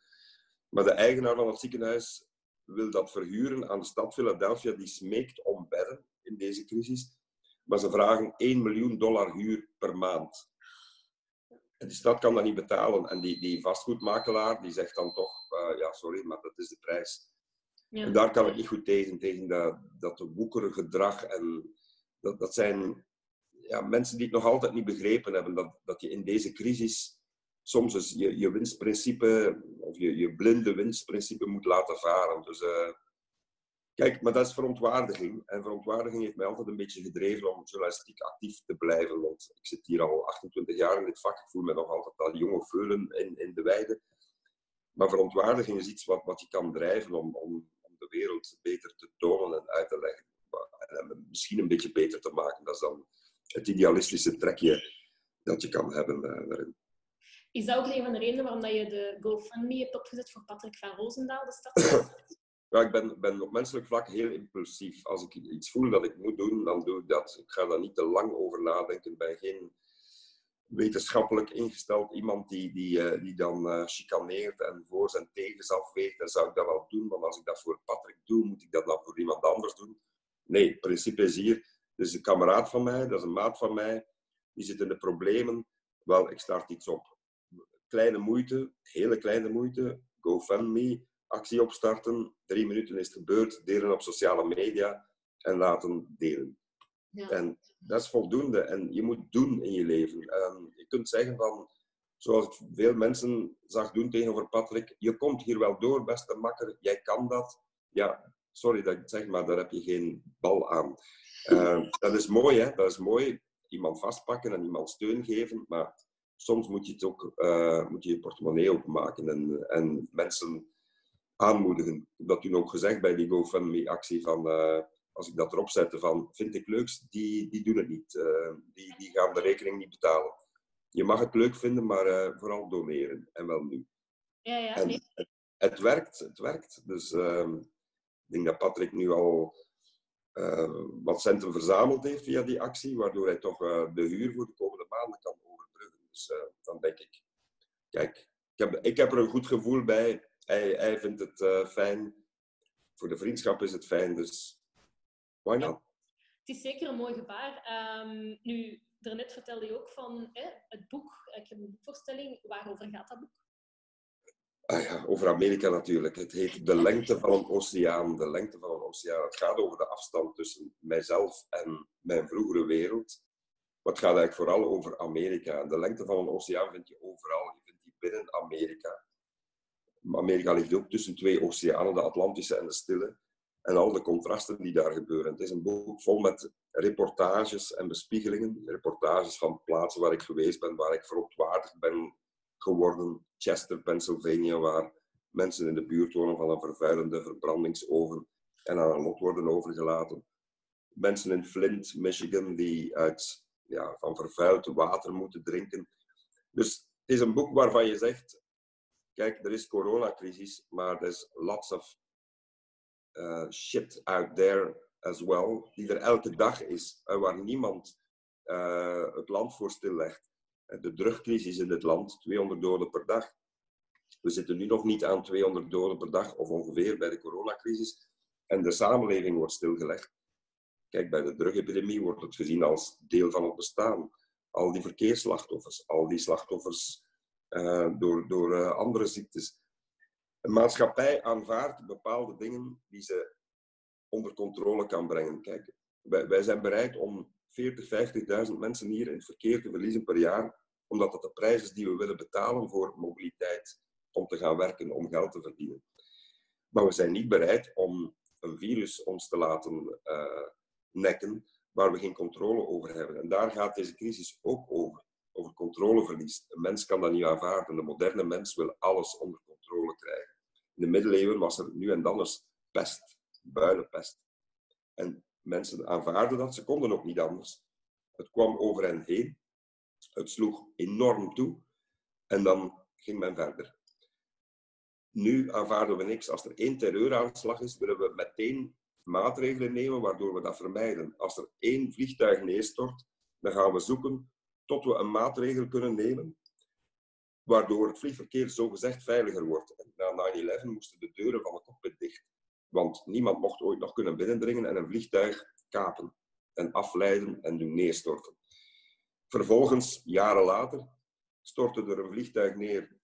Maar 0.69 0.85
de 0.85 0.91
eigenaar 0.91 1.37
van 1.37 1.47
het 1.47 1.59
ziekenhuis 1.59 2.27
wil 2.65 2.91
dat 2.91 3.13
verhuren 3.13 3.69
aan 3.69 3.81
de 3.81 3.87
stad 3.87 4.15
Philadelphia. 4.15 4.73
Die 4.73 4.87
smeekt 4.87 5.45
om 5.45 5.69
bedden 5.69 6.07
in 6.23 6.37
deze 6.37 6.65
crisis. 6.65 7.19
Maar 7.63 7.79
ze 7.79 7.91
vragen 7.91 8.35
1 8.37 8.63
miljoen 8.63 8.99
dollar 8.99 9.33
huur 9.33 9.69
per 9.79 9.97
maand. 9.97 10.51
En 11.77 11.89
die 11.89 11.97
stad 11.97 12.19
kan 12.19 12.35
dat 12.35 12.45
niet 12.45 12.55
betalen. 12.55 13.05
En 13.05 13.21
die, 13.21 13.41
die 13.41 13.61
vastgoedmakelaar 13.61 14.63
die 14.63 14.73
zegt 14.73 14.95
dan 14.95 15.13
toch, 15.13 15.33
uh, 15.51 15.79
ja 15.79 15.93
sorry, 15.93 16.27
maar 16.27 16.41
dat 16.41 16.59
is 16.59 16.69
de 16.69 16.77
prijs. 16.81 17.29
Ja. 17.89 18.05
En 18.05 18.13
daar 18.13 18.31
kan 18.31 18.47
ik 18.47 18.57
niet 18.57 18.69
goed 18.69 18.85
tegen, 18.85 19.19
tegen 19.19 19.49
dat, 19.49 19.79
dat. 19.99 20.21
En 21.23 21.75
dat, 22.21 22.39
dat 22.39 22.55
zijn 22.55 23.07
ja, 23.51 23.81
mensen 23.81 24.17
die 24.17 24.27
het 24.27 24.35
nog 24.35 24.45
altijd 24.45 24.73
niet 24.73 24.85
begrepen 24.85 25.33
hebben. 25.33 25.55
Dat, 25.55 25.81
dat 25.85 26.01
je 26.01 26.11
in 26.11 26.25
deze 26.25 26.53
crisis 26.53 27.21
soms 27.63 27.95
eens 27.95 28.13
je, 28.13 28.39
je 28.39 28.51
winstprincipe, 28.51 29.63
of 29.79 29.99
je, 29.99 30.17
je 30.17 30.35
blinde 30.35 30.75
winstprincipe 30.75 31.47
moet 31.47 31.65
laten 31.65 31.97
varen. 31.97 32.43
Dus 32.43 32.61
uh, 32.61 32.93
Kijk, 33.97 34.23
maar 34.23 34.33
dat 34.33 34.47
is 34.47 34.55
verontwaardiging. 34.55 35.43
En 35.47 35.63
verontwaardiging 35.63 36.23
heeft 36.23 36.37
mij 36.37 36.47
altijd 36.47 36.67
een 36.67 36.77
beetje 36.77 37.03
gedreven 37.03 37.57
om 37.57 37.65
journalistiek 37.65 38.21
actief 38.21 38.65
te 38.65 38.75
blijven. 38.75 39.21
Want 39.21 39.51
ik 39.55 39.67
zit 39.67 39.87
hier 39.87 40.03
al 40.03 40.27
28 40.27 40.77
jaar 40.77 40.99
in 40.99 41.05
dit 41.05 41.21
vak. 41.21 41.39
Ik 41.39 41.51
voel 41.51 41.63
me 41.63 41.75
nog 41.75 41.89
altijd 41.89 42.19
al 42.19 42.37
jonge 42.37 42.67
veulen 42.67 43.09
in, 43.11 43.37
in 43.37 43.55
de 43.55 43.63
weide. 43.63 44.01
Maar 44.93 45.09
verontwaardiging 45.09 45.79
is 45.79 45.89
iets 45.89 46.05
wat, 46.05 46.25
wat 46.25 46.41
je 46.41 46.49
kan 46.49 46.73
drijven 46.73 47.15
om, 47.15 47.35
om, 47.35 47.71
om 47.81 47.95
de 47.99 48.07
wereld 48.09 48.59
beter 48.63 48.95
te 48.97 49.11
tonen 49.17 49.61
en 49.61 49.71
uit 49.71 49.89
te 49.89 49.99
leggen. 49.99 50.27
En 50.87 51.27
misschien 51.29 51.59
een 51.59 51.69
beetje 51.69 51.93
beter 51.93 52.21
te 52.21 52.31
maken. 52.31 52.65
Dat 52.65 52.75
is 52.75 52.81
dan 52.81 53.07
het 53.47 53.69
idealistische 53.69 54.37
trekje 54.37 54.93
dat 55.43 55.63
je 55.63 55.69
kan 55.69 55.93
hebben 55.93 56.17
uh, 56.17 56.49
daarin. 56.49 56.77
Is 57.51 57.65
dat 57.65 57.77
ook 57.79 57.95
een 57.95 58.03
van 58.03 58.13
de 58.13 58.19
redenen 58.19 58.45
waarom 58.45 58.63
dat 58.63 58.73
je 58.73 58.89
de 58.89 59.17
GoFundMe 59.21 59.79
hebt 59.79 59.95
opgezet 59.95 60.31
voor 60.31 60.45
Patrick 60.45 60.77
van 60.79 60.97
Roosendaal, 60.97 61.45
de 61.45 61.53
stad? 61.53 61.75
Ja, 62.77 62.83
ik 62.83 62.91
ben, 62.91 63.21
ben 63.21 63.41
op 63.41 63.53
menselijk 63.53 63.87
vlak 63.87 64.09
heel 64.09 64.31
impulsief. 64.31 65.05
Als 65.07 65.25
ik 65.25 65.35
iets 65.35 65.71
voel 65.71 65.91
dat 65.91 66.05
ik 66.05 66.17
moet 66.17 66.37
doen, 66.37 66.65
dan 66.65 66.85
doe 66.85 67.01
ik 67.01 67.09
dat. 67.09 67.37
Ik 67.41 67.51
ga 67.51 67.67
daar 67.67 67.81
niet 67.81 67.95
te 67.95 68.05
lang 68.05 68.33
over 68.33 68.63
nadenken. 68.63 69.13
Ik 69.13 69.19
ben 69.19 69.37
geen 69.37 69.73
wetenschappelijk 70.67 71.51
ingesteld 71.51 72.15
iemand 72.15 72.49
die, 72.49 72.73
die, 72.73 72.99
uh, 72.99 73.23
die 73.23 73.35
dan 73.35 73.67
uh, 73.67 73.87
chicaneert 73.87 74.61
en 74.61 74.85
voor 74.89 75.11
zijn 75.11 75.29
tegens 75.33 75.71
afweegt. 75.71 76.19
Dan 76.19 76.29
zou 76.29 76.49
ik 76.49 76.55
dat 76.55 76.67
wel 76.67 76.85
doen, 76.89 77.07
maar 77.07 77.19
als 77.19 77.39
ik 77.39 77.45
dat 77.45 77.61
voor 77.61 77.81
Patrick 77.85 78.19
doe, 78.25 78.45
moet 78.45 78.63
ik 78.63 78.73
dat 78.73 78.87
dan 78.87 79.01
voor 79.03 79.19
iemand 79.19 79.45
anders 79.45 79.75
doen? 79.75 80.01
Nee, 80.45 80.69
het 80.69 80.81
principe 80.81 81.23
is 81.23 81.37
hier. 81.37 81.67
Is 81.97 82.15
een 82.15 82.23
kameraad 82.23 82.71
van 82.71 82.83
mij, 82.83 83.07
dat 83.07 83.19
is 83.19 83.25
een 83.25 83.33
maat 83.33 83.59
van 83.59 83.75
mij. 83.75 84.07
Die 84.53 84.65
zit 84.65 84.81
in 84.81 84.89
de 84.89 84.97
problemen. 84.97 85.67
Wel, 86.05 86.31
ik 86.31 86.41
start 86.41 86.71
iets 86.71 86.89
op. 86.89 87.17
Kleine 87.89 88.19
moeite, 88.19 88.73
hele 88.83 89.19
kleine 89.19 89.49
moeite. 89.49 90.01
GoFundMe, 90.21 91.07
actie 91.27 91.63
opstarten. 91.63 92.35
Drie 92.47 92.67
minuten 92.67 92.99
is 92.99 93.07
het 93.07 93.17
gebeurd. 93.17 93.67
Delen 93.67 93.93
op 93.93 94.03
sociale 94.03 94.45
media 94.45 95.09
en 95.39 95.57
laten 95.57 96.15
delen. 96.19 96.59
Ja. 97.11 97.29
En 97.29 97.59
dat 97.79 98.01
is 98.01 98.11
voldoende. 98.11 98.61
En 98.61 98.93
je 98.93 99.03
moet 99.03 99.33
doen 99.33 99.63
in 99.63 99.73
je 99.73 99.85
leven. 99.85 100.21
Um, 100.21 100.73
je 100.75 100.87
kunt 100.87 101.09
zeggen 101.09 101.37
van, 101.37 101.69
zoals 102.17 102.47
ik 102.47 102.67
veel 102.75 102.95
mensen 102.95 103.57
zag 103.67 103.91
doen 103.91 104.11
tegenover 104.11 104.49
Patrick, 104.49 104.95
je 104.99 105.17
komt 105.17 105.43
hier 105.43 105.59
wel 105.59 105.79
door, 105.79 106.05
beste 106.05 106.37
makker, 106.37 106.77
jij 106.81 107.01
kan 107.03 107.29
dat. 107.29 107.61
Ja, 107.89 108.33
sorry 108.53 108.83
dat 108.83 108.93
ik 108.93 108.99
het 108.99 109.11
zeg, 109.11 109.27
maar 109.27 109.47
daar 109.47 109.57
heb 109.57 109.71
je 109.71 109.81
geen 109.81 110.23
bal 110.41 110.71
aan. 110.71 110.95
Uh, 111.51 111.91
dat 112.01 112.15
is 112.15 112.27
mooi, 112.27 112.59
hè? 112.59 112.75
Dat 112.75 112.91
is 112.91 112.99
mooi. 112.99 113.41
Iemand 113.69 113.99
vastpakken 113.99 114.53
en 114.53 114.65
iemand 114.65 114.91
steun 114.91 115.25
geven, 115.25 115.65
maar 115.69 115.95
soms 116.37 116.69
moet 116.69 116.87
je 116.87 116.93
het 116.93 117.05
ook, 117.05 117.33
uh, 117.37 117.89
moet 117.89 118.05
je, 118.05 118.11
je 118.11 118.21
portemonnee 118.21 118.71
openmaken 118.71 119.29
en, 119.29 119.69
en 119.69 120.09
mensen 120.13 120.76
aanmoedigen. 121.37 121.97
Ik 121.97 122.15
heb 122.17 122.29
dat 122.29 122.43
toen 122.43 122.55
ook 122.55 122.71
gezegd 122.71 123.01
bij 123.01 123.15
die 123.15 123.29
GoFundMe-actie 123.29 124.23
van... 124.23 124.47
Uh, 124.47 124.81
als 125.17 125.29
ik 125.29 125.37
dat 125.37 125.53
erop 125.53 125.71
zette 125.71 125.99
van 125.99 126.29
vind 126.33 126.55
ik 126.55 126.67
leuks, 126.67 127.01
die, 127.11 127.51
die 127.51 127.65
doen 127.65 127.77
het 127.77 127.89
niet. 127.89 128.15
Uh, 128.15 128.55
die, 128.75 128.95
die 128.99 129.11
gaan 129.11 129.35
de 129.35 129.41
rekening 129.41 129.79
niet 129.79 129.91
betalen. 129.91 130.35
Je 130.89 131.05
mag 131.05 131.21
het 131.21 131.35
leuk 131.35 131.57
vinden, 131.57 131.87
maar 131.87 132.07
uh, 132.07 132.39
vooral 132.39 132.69
doneren. 132.69 133.29
En 133.33 133.47
wel 133.47 133.63
nu. 133.63 133.87
Ja, 134.43 134.59
ja, 134.59 134.75
en 134.75 134.91
het, 134.91 135.29
het, 135.57 135.79
werkt, 135.79 136.19
het 136.19 136.39
werkt. 136.39 136.83
Dus 136.85 137.13
uh, 137.13 137.49
ik 138.27 138.33
denk 138.33 138.45
dat 138.45 138.59
Patrick 138.59 138.93
nu 138.93 139.11
al 139.11 139.55
eh, 140.33 140.71
wat 141.05 141.21
centen 141.21 141.53
verzameld 141.53 142.05
heeft 142.05 142.25
via 142.25 142.43
die 142.43 142.61
actie, 142.61 142.97
waardoor 142.97 143.27
hij 143.27 143.37
toch 143.37 143.59
de 143.95 144.03
huur 144.03 144.33
voor 144.33 144.47
de 144.47 144.53
komende 144.53 144.87
maanden 144.89 145.21
kan 145.21 145.37
overbruggen. 145.43 145.99
Dus 146.11 146.33
dan 146.63 146.81
denk 146.81 146.99
ik, 146.99 147.23
kijk, 147.89 148.29
ik 148.55 148.59
heb, 148.59 148.85
ik 148.85 148.97
heb 148.97 149.13
er 149.13 149.19
een 149.19 149.29
goed 149.29 149.47
gevoel 149.47 149.85
bij. 149.85 150.29
Hij, 150.47 150.71
hij 150.71 150.99
vindt 150.99 151.21
het 151.21 151.69
fijn. 151.69 152.15
Voor 152.95 153.09
de 153.09 153.17
vriendschap 153.17 153.63
is 153.63 153.73
het 153.73 153.87
fijn, 153.87 154.15
dus 154.15 154.57
Why 155.47 155.57
not? 155.57 155.81
Het 156.39 156.57
is 156.57 156.61
zeker 156.61 156.89
een 156.89 156.97
mooi 156.97 157.15
gebaar. 157.15 157.53
Um, 158.01 158.39
nu, 158.43 158.83
daarnet 158.99 159.33
vertelde 159.33 159.67
je 159.67 159.79
ook 159.79 159.89
van 159.89 160.31
hè, 160.33 160.49
het 160.69 160.89
boek. 160.89 161.13
Ik 161.27 161.49
heb 161.49 161.59
een 161.59 161.71
boekvoorstelling. 161.71 162.39
Waarover 162.43 162.89
gaat 162.89 163.09
dat 163.09 163.21
boek? 163.21 163.31
Ah 164.67 164.83
ja, 164.83 165.05
over 165.05 165.29
Amerika 165.29 165.69
natuurlijk. 165.69 166.17
Het 166.17 166.33
heet 166.33 166.67
De 166.67 166.75
lengte 166.75 167.19
van 167.19 167.33
een 167.33 167.49
oceaan. 167.49 168.17
De 168.17 168.31
lengte 168.31 168.59
van 168.59 168.71
een 168.71 168.83
oceaan. 168.83 169.25
Het 169.25 169.37
gaat 169.37 169.59
over 169.59 169.79
de 169.79 169.87
afstand 169.87 170.35
tussen 170.35 170.77
mijzelf 170.79 171.47
en 171.49 171.89
mijn 172.01 172.29
vroegere 172.29 172.65
wereld. 172.65 173.25
Maar 173.83 173.93
het 173.93 174.03
gaat 174.03 174.17
eigenlijk 174.17 174.51
vooral 174.51 174.71
over 174.71 174.99
Amerika. 174.99 175.65
De 175.65 175.79
lengte 175.79 176.05
van 176.05 176.19
een 176.19 176.29
oceaan 176.29 176.73
vind 176.73 176.89
je 176.89 177.03
overal. 177.03 177.55
Je 177.55 177.61
vindt 177.65 177.83
die 177.83 177.95
binnen 177.99 178.35
Amerika. 178.35 179.05
Amerika 180.13 180.53
ligt 180.53 180.75
ook 180.75 180.91
tussen 180.91 181.15
twee 181.15 181.43
oceanen, 181.43 181.95
de 181.95 182.03
Atlantische 182.03 182.57
en 182.57 182.67
de 182.67 182.73
Stille 182.73 183.17
en 183.63 183.77
al 183.77 183.93
de 183.93 184.03
contrasten 184.03 184.63
die 184.63 184.73
daar 184.73 184.93
gebeuren. 184.93 185.33
Het 185.33 185.41
is 185.41 185.51
een 185.51 185.63
boek 185.63 186.03
vol 186.03 186.19
met 186.19 186.53
reportages 186.71 187.75
en 187.75 187.89
bespiegelingen. 187.89 188.63
Reportages 188.67 189.39
van 189.39 189.61
plaatsen 189.65 190.01
waar 190.01 190.13
ik 190.13 190.23
geweest 190.23 190.61
ben, 190.61 190.77
waar 190.77 190.95
ik 190.95 191.05
verontwaardigd 191.05 191.79
ben 191.79 192.17
geworden. 192.57 193.27
Chester, 193.39 193.83
Pennsylvania, 193.83 194.59
waar 194.59 194.93
mensen 195.31 195.69
in 195.69 195.75
de 195.75 195.87
buurt 195.87 196.13
wonen 196.13 196.37
van 196.37 196.51
een 196.51 196.61
vervuilende 196.61 197.23
verbrandingsoven 197.23 198.27
en 198.63 198.79
aan 198.79 198.91
een 198.91 199.03
lot 199.03 199.19
worden 199.19 199.49
overgelaten. 199.49 200.25
Mensen 200.89 201.33
in 201.33 201.45
Flint, 201.45 201.95
Michigan, 201.95 202.57
die 202.57 202.97
uit, 202.97 203.45
ja, 203.63 203.97
van 204.01 204.17
vervuild 204.17 204.67
water 204.67 205.13
moeten 205.13 205.43
drinken. 205.43 205.89
Dus 206.51 206.75
het 206.77 207.17
is 207.17 207.21
een 207.21 207.35
boek 207.35 207.55
waarvan 207.55 207.87
je 207.87 207.99
zegt, 207.99 208.41
kijk, 209.17 209.45
er 209.45 209.53
is 209.53 209.67
coronacrisis, 209.67 210.67
maar 210.69 211.03
er 211.03 211.09
is 211.09 211.31
lots 211.33 211.73
of 211.73 211.97
uh, 213.13 213.51
shit 213.51 214.01
out 214.05 214.37
there 214.37 214.77
as 215.01 215.21
well, 215.21 215.71
die 215.75 215.89
er 215.89 215.97
elke 215.97 216.37
dag 216.37 216.63
is, 216.63 217.01
en 217.05 217.21
waar 217.21 217.45
niemand 217.45 217.99
uh, 218.45 219.15
het 219.15 219.29
land 219.29 219.57
voor 219.57 219.71
stillegt. 219.71 220.31
De 220.67 220.95
drugcrisis 220.95 221.59
in 221.59 221.71
het 221.71 221.83
land, 221.83 222.21
200 222.21 222.61
doden 222.61 222.91
per 222.91 223.07
dag. 223.07 223.35
We 224.21 224.31
zitten 224.31 224.57
nu 224.57 224.67
nog 224.67 224.85
niet 224.85 225.05
aan 225.05 225.23
200 225.23 225.71
doden 225.71 225.99
per 225.99 226.11
dag, 226.11 226.35
of 226.35 226.49
ongeveer, 226.49 226.99
bij 226.99 227.11
de 227.11 227.21
coronacrisis. 227.21 228.09
En 228.47 228.63
de 228.63 228.71
samenleving 228.71 229.37
wordt 229.37 229.53
stilgelegd. 229.53 230.15
Kijk, 230.89 231.11
bij 231.11 231.23
de 231.23 231.35
drugepidemie 231.35 232.03
wordt 232.03 232.23
het 232.23 232.35
gezien 232.35 232.63
als 232.63 232.99
deel 233.01 233.31
van 233.31 233.45
het 233.45 233.57
bestaan. 233.57 234.11
Al 234.51 234.73
die 234.73 234.83
verkeersslachtoffers, 234.83 235.87
al 235.87 236.09
die 236.09 236.19
slachtoffers 236.19 237.06
door, 237.99 238.29
door 238.29 238.53
uh, 238.53 238.71
andere 238.71 239.07
ziektes. 239.07 239.59
Een 240.41 240.53
maatschappij 240.53 241.23
aanvaardt 241.23 241.87
bepaalde 241.87 242.37
dingen 242.37 242.83
die 242.89 243.01
ze 243.01 243.37
onder 244.09 244.35
controle 244.35 244.87
kan 244.87 245.07
brengen. 245.07 245.65
Wij, 246.01 246.29
wij 246.29 246.43
zijn 246.43 246.63
bereid 246.63 246.97
om 246.97 247.35
40, 247.49 248.47
50.000 248.49 248.53
mensen 248.59 248.89
hier 248.89 249.07
in 249.07 249.15
het 249.15 249.25
verkeer 249.25 249.63
te 249.63 249.71
verliezen 249.71 250.05
per 250.05 250.17
jaar, 250.17 250.61
omdat 250.87 251.13
dat 251.13 251.23
de 251.23 251.31
prijs 251.31 251.63
is 251.63 251.73
die 251.73 251.89
we 251.89 251.97
willen 251.97 252.17
betalen 252.17 252.71
voor 252.71 252.95
mobiliteit, 252.97 253.81
om 254.11 254.27
te 254.27 254.37
gaan 254.37 254.57
werken, 254.57 254.91
om 254.91 255.09
geld 255.09 255.33
te 255.33 255.41
verdienen. 255.41 255.83
Maar 256.69 256.85
we 256.85 256.93
zijn 256.93 257.13
niet 257.13 257.29
bereid 257.29 257.71
om 257.75 258.17
een 258.41 258.59
virus 258.59 259.03
ons 259.03 259.29
te 259.29 259.37
laten 259.37 259.99
uh, 260.05 260.49
nekken 260.91 261.45
waar 261.73 261.93
we 261.93 261.99
geen 261.99 262.15
controle 262.15 262.67
over 262.67 262.95
hebben. 262.95 263.17
En 263.17 263.29
daar 263.29 263.51
gaat 263.51 263.75
deze 263.75 263.95
crisis 263.95 264.39
ook 264.43 264.71
over, 264.71 265.05
over 265.37 265.53
controleverlies. 265.53 266.45
Een 266.49 266.61
mens 266.61 266.85
kan 266.85 267.01
dat 267.01 267.13
niet 267.13 267.25
aanvaarden. 267.25 267.77
De 267.77 267.83
moderne 267.83 268.25
mens 268.25 268.55
wil 268.55 268.77
alles 268.79 269.19
onder 269.19 269.41
controle 269.47 269.95
krijgen. 269.97 270.37
In 270.75 270.83
de 270.83 270.87
middeleeuwen 270.87 271.39
was 271.39 271.59
er 271.59 271.71
nu 271.73 271.91
en 271.91 272.03
dan 272.03 272.19
eens 272.19 272.47
pest, 272.71 273.19
builenpest. 273.43 274.21
En 274.95 275.25
mensen 275.41 275.89
aanvaarden 275.89 276.39
dat, 276.39 276.55
ze 276.55 276.65
konden 276.65 276.93
ook 276.93 277.05
niet 277.05 277.21
anders. 277.21 277.65
Het 278.13 278.31
kwam 278.31 278.57
over 278.59 278.85
hen 278.85 279.03
heen, 279.07 279.39
het 280.11 280.31
sloeg 280.31 280.67
enorm 280.77 281.35
toe 281.35 281.61
en 282.27 282.43
dan 282.43 282.83
ging 282.97 283.19
men 283.19 283.35
verder. 283.35 283.77
Nu 285.11 285.53
aanvaarden 285.53 285.97
we 285.97 286.05
niks. 286.05 286.31
Als 286.31 286.45
er 286.45 286.59
één 286.59 286.79
terreuraanslag 286.79 287.61
is, 287.61 287.79
willen 287.79 287.99
we 287.99 288.13
meteen 288.15 288.77
maatregelen 289.03 289.73
nemen 289.73 290.01
waardoor 290.01 290.35
we 290.35 290.41
dat 290.41 290.57
vermijden. 290.57 291.15
Als 291.17 291.37
er 291.37 291.49
één 291.59 291.93
vliegtuig 291.93 292.43
neerstort, 292.43 293.05
dan 293.39 293.53
gaan 293.53 293.73
we 293.73 293.81
zoeken 293.81 294.31
tot 294.67 294.85
we 294.85 294.95
een 294.95 295.11
maatregel 295.11 295.69
kunnen 295.69 295.95
nemen 295.95 296.37
waardoor 297.43 297.89
het 297.89 297.99
vliegverkeer 297.99 298.51
zogezegd 298.51 299.03
veiliger 299.03 299.45
wordt. 299.45 299.75
Na 299.97 300.33
9-11 300.63 300.65
moesten 300.65 301.01
de 301.01 301.11
deuren 301.13 301.41
van 301.41 301.55
de 301.55 301.63
cockpit 301.63 301.99
dicht, 301.99 302.25
want 302.69 303.07
niemand 303.07 303.39
mocht 303.39 303.61
ooit 303.61 303.79
nog 303.79 303.93
kunnen 303.93 304.17
binnendringen 304.17 304.65
en 304.65 304.77
een 304.77 304.87
vliegtuig 304.87 305.45
kapen 305.69 306.15
en 306.53 306.73
afleiden 306.73 307.43
en 307.43 307.59
doen 307.59 307.75
neerstorten. 307.75 308.37
Vervolgens, 309.29 310.01
jaren 310.05 310.45
later, 310.45 310.89
stortte 311.41 311.83
er 311.83 311.99
een 311.99 312.13
vliegtuig 312.13 312.55
neer 312.55 313.01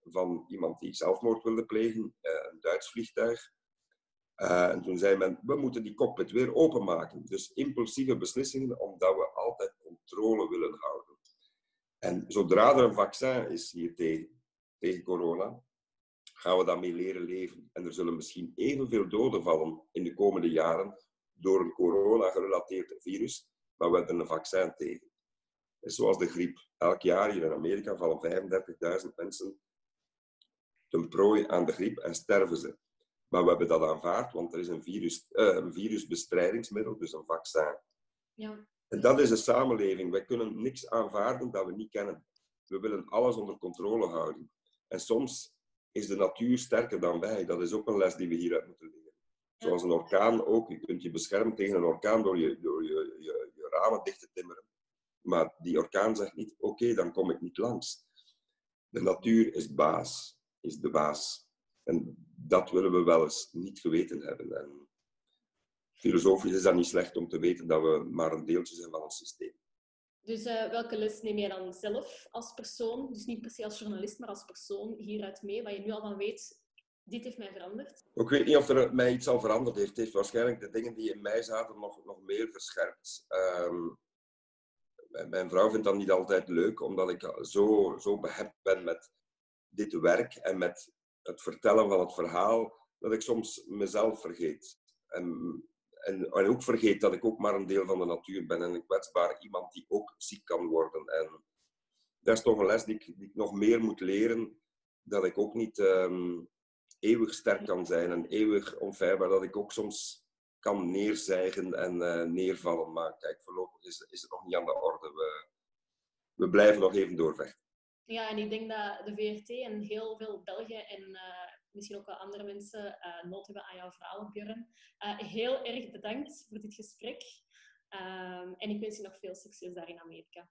van 0.00 0.44
iemand 0.48 0.80
die 0.80 0.94
zelfmoord 0.94 1.42
wilde 1.42 1.64
plegen, 1.64 2.14
eh, 2.20 2.32
een 2.50 2.60
Duits 2.60 2.90
vliegtuig. 2.90 3.52
Uh, 4.36 4.68
en 4.68 4.82
toen 4.82 4.98
zei 4.98 5.16
men, 5.16 5.38
we 5.42 5.56
moeten 5.56 5.82
die 5.82 5.94
cockpit 5.94 6.30
weer 6.30 6.54
openmaken. 6.54 7.24
Dus 7.24 7.52
impulsieve 7.52 8.16
beslissingen, 8.16 8.80
omdat 8.80 9.14
we 9.14 9.30
altijd 9.34 9.76
controle 9.82 10.48
willen 10.48 10.76
houden. 10.78 10.99
En 12.00 12.24
zodra 12.28 12.76
er 12.76 12.84
een 12.84 12.94
vaccin 12.94 13.50
is 13.50 13.72
hier 13.72 13.94
tegen, 13.94 15.02
corona, 15.02 15.62
gaan 16.22 16.58
we 16.58 16.64
daarmee 16.64 16.92
leren 16.92 17.22
leven. 17.22 17.70
En 17.72 17.84
er 17.84 17.92
zullen 17.92 18.16
misschien 18.16 18.52
evenveel 18.54 19.08
doden 19.08 19.42
vallen 19.42 19.82
in 19.92 20.04
de 20.04 20.14
komende 20.14 20.50
jaren 20.50 20.96
door 21.32 21.60
een 21.60 21.72
corona-gerelateerd 21.72 22.94
virus, 22.98 23.50
maar 23.76 23.90
we 23.90 23.96
hebben 23.96 24.20
een 24.20 24.26
vaccin 24.26 24.74
tegen. 24.76 25.08
zoals 25.80 26.18
de 26.18 26.26
griep. 26.26 26.68
Elk 26.76 27.02
jaar 27.02 27.32
hier 27.32 27.44
in 27.44 27.52
Amerika 27.52 27.96
vallen 27.96 28.42
35.000 29.02 29.14
mensen 29.14 29.60
ten 30.88 31.08
prooi 31.08 31.46
aan 31.46 31.66
de 31.66 31.72
griep 31.72 31.98
en 31.98 32.14
sterven 32.14 32.56
ze. 32.56 32.78
Maar 33.28 33.42
we 33.42 33.48
hebben 33.48 33.68
dat 33.68 33.82
aanvaard, 33.82 34.32
want 34.32 34.52
er 34.52 34.60
is 34.60 34.68
een, 34.68 34.82
virus, 34.82 35.26
uh, 35.30 35.54
een 35.54 35.72
virusbestrijdingsmiddel, 35.72 36.98
dus 36.98 37.12
een 37.12 37.24
vaccin. 37.24 37.78
Ja. 38.34 38.66
En 38.90 39.00
dat 39.00 39.20
is 39.20 39.30
een 39.30 39.36
samenleving. 39.36 40.10
Wij 40.10 40.24
kunnen 40.24 40.62
niks 40.62 40.90
aanvaarden 40.90 41.50
dat 41.50 41.66
we 41.66 41.72
niet 41.72 41.90
kennen. 41.90 42.24
We 42.66 42.80
willen 42.80 43.08
alles 43.08 43.36
onder 43.36 43.58
controle 43.58 44.06
houden. 44.06 44.50
En 44.88 45.00
soms 45.00 45.54
is 45.92 46.06
de 46.06 46.16
natuur 46.16 46.58
sterker 46.58 47.00
dan 47.00 47.20
wij. 47.20 47.44
Dat 47.44 47.62
is 47.62 47.72
ook 47.72 47.88
een 47.88 47.96
les 47.96 48.14
die 48.14 48.28
we 48.28 48.34
hieruit 48.34 48.66
moeten 48.66 48.88
leren. 48.88 49.12
Zoals 49.58 49.82
een 49.82 49.90
orkaan 49.90 50.44
ook. 50.44 50.68
Je 50.68 50.80
kunt 50.80 51.02
je 51.02 51.10
beschermen 51.10 51.54
tegen 51.54 51.76
een 51.76 51.84
orkaan 51.84 52.22
door 52.22 52.38
je, 52.38 52.60
door 52.60 52.82
je, 52.82 53.16
je, 53.18 53.50
je 53.54 53.68
ramen 53.70 54.04
dicht 54.04 54.20
te 54.20 54.28
timmeren. 54.32 54.64
Maar 55.20 55.54
die 55.58 55.78
orkaan 55.78 56.16
zegt 56.16 56.34
niet, 56.34 56.54
oké, 56.58 56.94
dan 56.94 57.12
kom 57.12 57.30
ik 57.30 57.40
niet 57.40 57.58
langs. 57.58 58.04
De 58.88 59.02
natuur 59.02 59.54
is 59.54 59.74
baas, 59.74 60.38
is 60.60 60.78
de 60.78 60.90
baas. 60.90 61.48
En 61.82 62.16
dat 62.36 62.70
willen 62.70 62.92
we 62.92 63.02
wel 63.02 63.22
eens 63.22 63.48
niet 63.52 63.80
geweten 63.80 64.20
hebben. 64.20 64.52
En 64.52 64.88
filosofisch 66.00 66.52
is 66.52 66.62
dat 66.62 66.74
niet 66.74 66.86
slecht 66.86 67.16
om 67.16 67.28
te 67.28 67.38
weten 67.38 67.66
dat 67.66 67.82
we 67.82 68.08
maar 68.10 68.32
een 68.32 68.44
deeltje 68.44 68.74
zijn 68.74 68.90
van 68.90 69.02
een 69.02 69.10
systeem. 69.10 69.54
Dus 70.20 70.44
uh, 70.46 70.70
welke 70.70 70.96
les 70.96 71.22
neem 71.22 71.38
jij 71.38 71.48
dan 71.48 71.74
zelf 71.74 72.28
als 72.30 72.54
persoon, 72.54 73.12
dus 73.12 73.24
niet 73.24 73.40
per 73.40 73.50
se 73.50 73.64
als 73.64 73.78
journalist, 73.78 74.18
maar 74.18 74.28
als 74.28 74.44
persoon 74.44 74.94
hieruit 74.98 75.42
mee, 75.42 75.62
wat 75.62 75.72
je 75.72 75.78
nu 75.78 75.90
al 75.90 76.00
van 76.00 76.16
weet, 76.16 76.60
dit 77.02 77.24
heeft 77.24 77.38
mij 77.38 77.52
veranderd? 77.52 78.04
Ik 78.14 78.28
weet 78.28 78.46
niet 78.46 78.56
of 78.56 78.68
er 78.68 78.94
mij 78.94 79.12
iets 79.12 79.28
al 79.28 79.40
veranderd 79.40 79.76
heeft. 79.76 79.88
Het 79.88 79.96
heeft 79.96 80.12
waarschijnlijk 80.12 80.60
de 80.60 80.70
dingen 80.70 80.94
die 80.94 81.12
in 81.12 81.20
mij 81.20 81.42
zaten 81.42 81.80
nog, 81.80 82.04
nog 82.04 82.22
meer 82.22 82.48
verscherpt. 82.50 83.24
Um, 83.28 83.98
mijn 85.28 85.48
vrouw 85.48 85.70
vindt 85.70 85.84
dat 85.84 85.94
niet 85.94 86.10
altijd 86.10 86.48
leuk, 86.48 86.80
omdat 86.80 87.10
ik 87.10 87.32
zo, 87.40 87.96
zo 87.98 88.18
behept 88.18 88.56
ben 88.62 88.84
met 88.84 89.10
dit 89.68 89.92
werk 89.92 90.34
en 90.34 90.58
met 90.58 90.92
het 91.22 91.42
vertellen 91.42 91.88
van 91.88 92.00
het 92.00 92.14
verhaal, 92.14 92.78
dat 92.98 93.12
ik 93.12 93.22
soms 93.22 93.64
mezelf 93.66 94.20
vergeet. 94.20 94.78
En, 95.06 95.64
en, 96.00 96.30
en 96.30 96.46
ook 96.46 96.62
vergeet 96.62 97.00
dat 97.00 97.14
ik 97.14 97.24
ook 97.24 97.38
maar 97.38 97.54
een 97.54 97.66
deel 97.66 97.86
van 97.86 97.98
de 97.98 98.04
natuur 98.04 98.46
ben 98.46 98.62
en 98.62 98.74
een 98.74 98.86
kwetsbaar 98.86 99.40
iemand 99.40 99.72
die 99.72 99.84
ook 99.88 100.14
ziek 100.16 100.44
kan 100.44 100.66
worden. 100.66 101.06
En 101.06 101.44
dat 102.18 102.36
is 102.36 102.42
toch 102.42 102.58
een 102.58 102.66
les 102.66 102.84
die 102.84 102.94
ik, 102.94 103.34
nog 103.34 103.52
meer 103.52 103.80
moet 103.80 104.00
leren, 104.00 104.60
dat 105.02 105.24
ik 105.24 105.38
ook 105.38 105.54
niet 105.54 105.78
um, 105.78 106.48
eeuwig 106.98 107.34
sterk 107.34 107.64
kan 107.64 107.86
zijn 107.86 108.10
en 108.10 108.26
eeuwig 108.26 108.78
onfeilbaar, 108.78 109.28
dat 109.28 109.42
ik 109.42 109.56
ook 109.56 109.72
soms 109.72 110.24
kan 110.58 110.90
neerzijgen 110.90 111.74
en 111.74 111.94
uh, 111.96 112.22
neervallen. 112.22 112.92
Maar 112.92 113.16
kijk, 113.16 113.42
voorlopig 113.42 113.82
is, 113.82 114.00
is 114.00 114.22
het 114.22 114.30
nog 114.30 114.44
niet 114.44 114.54
aan 114.54 114.64
de 114.64 114.74
orde. 114.74 115.12
We, 115.12 115.48
we 116.34 116.50
blijven 116.50 116.80
nog 116.80 116.94
even 116.94 117.16
doorvechten. 117.16 117.60
Ja, 118.04 118.28
en 118.28 118.38
ik 118.38 118.50
denk 118.50 118.68
dat 118.68 119.06
de 119.06 119.14
VRT 119.14 119.48
en 119.48 119.80
heel 119.80 120.16
veel 120.16 120.42
Belgen 120.42 120.86
en 120.86 121.00
uh, 121.00 121.59
misschien 121.72 121.96
ook 121.96 122.06
wel 122.06 122.16
andere 122.16 122.42
mensen 122.42 122.98
uh, 123.00 123.30
nood 123.30 123.46
hebben 123.46 123.64
aan 123.64 123.76
jouw 123.76 123.90
verhaal, 123.90 124.30
Björn. 124.32 124.68
heel 125.16 125.64
erg 125.64 125.90
bedankt 125.90 126.46
voor 126.48 126.60
dit 126.60 126.74
gesprek. 126.74 127.22
Um, 127.90 128.54
en 128.56 128.70
ik 128.70 128.80
wens 128.80 128.96
je 128.96 129.02
nog 129.02 129.18
veel 129.18 129.34
succes 129.34 129.74
daar 129.74 129.88
in 129.88 130.00
Amerika. 130.00 130.48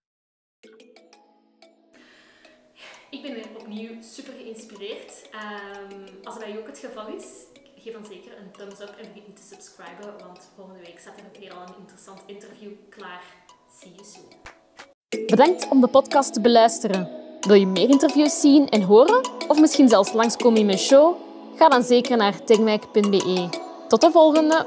Ik 3.09 3.21
ben 3.21 3.55
opnieuw 3.55 4.01
super 4.01 4.33
geïnspireerd. 4.33 5.29
Um, 5.33 6.07
als 6.23 6.35
dat 6.35 6.39
bij 6.39 6.47
jou 6.47 6.59
ook 6.59 6.67
het 6.67 6.79
geval 6.79 7.07
is, 7.07 7.45
geef 7.75 7.93
dan 7.93 8.05
zeker 8.05 8.37
een 8.37 8.51
thumbs 8.51 8.79
up 8.79 8.89
en 8.89 9.05
vergeet 9.05 9.27
niet 9.27 9.35
te 9.35 9.43
subscriben, 9.43 10.17
want 10.17 10.51
volgende 10.55 10.79
week 10.79 10.99
staat 10.99 11.17
er 11.17 11.39
weer 11.39 11.53
al 11.53 11.67
een 11.67 11.77
interessant 11.77 12.23
interview 12.25 12.71
klaar. 12.89 13.23
See 13.71 13.91
you 13.91 14.05
soon. 14.05 15.25
Bedankt 15.25 15.69
om 15.69 15.81
de 15.81 15.87
podcast 15.87 16.33
te 16.33 16.41
beluisteren. 16.41 17.18
Wil 17.39 17.55
je 17.55 17.67
meer 17.67 17.89
interviews 17.89 18.39
zien 18.39 18.69
en 18.69 18.81
horen? 18.81 19.29
Of 19.47 19.59
misschien 19.59 19.89
zelfs 19.89 20.13
langskomen 20.13 20.59
in 20.59 20.65
mijn 20.65 20.77
show? 20.77 21.15
Ga 21.55 21.69
dan 21.69 21.83
zeker 21.83 22.17
naar 22.17 22.43
techmac.be. 22.43 23.49
Tot 23.87 24.01
de 24.01 24.11
volgende! 24.11 24.65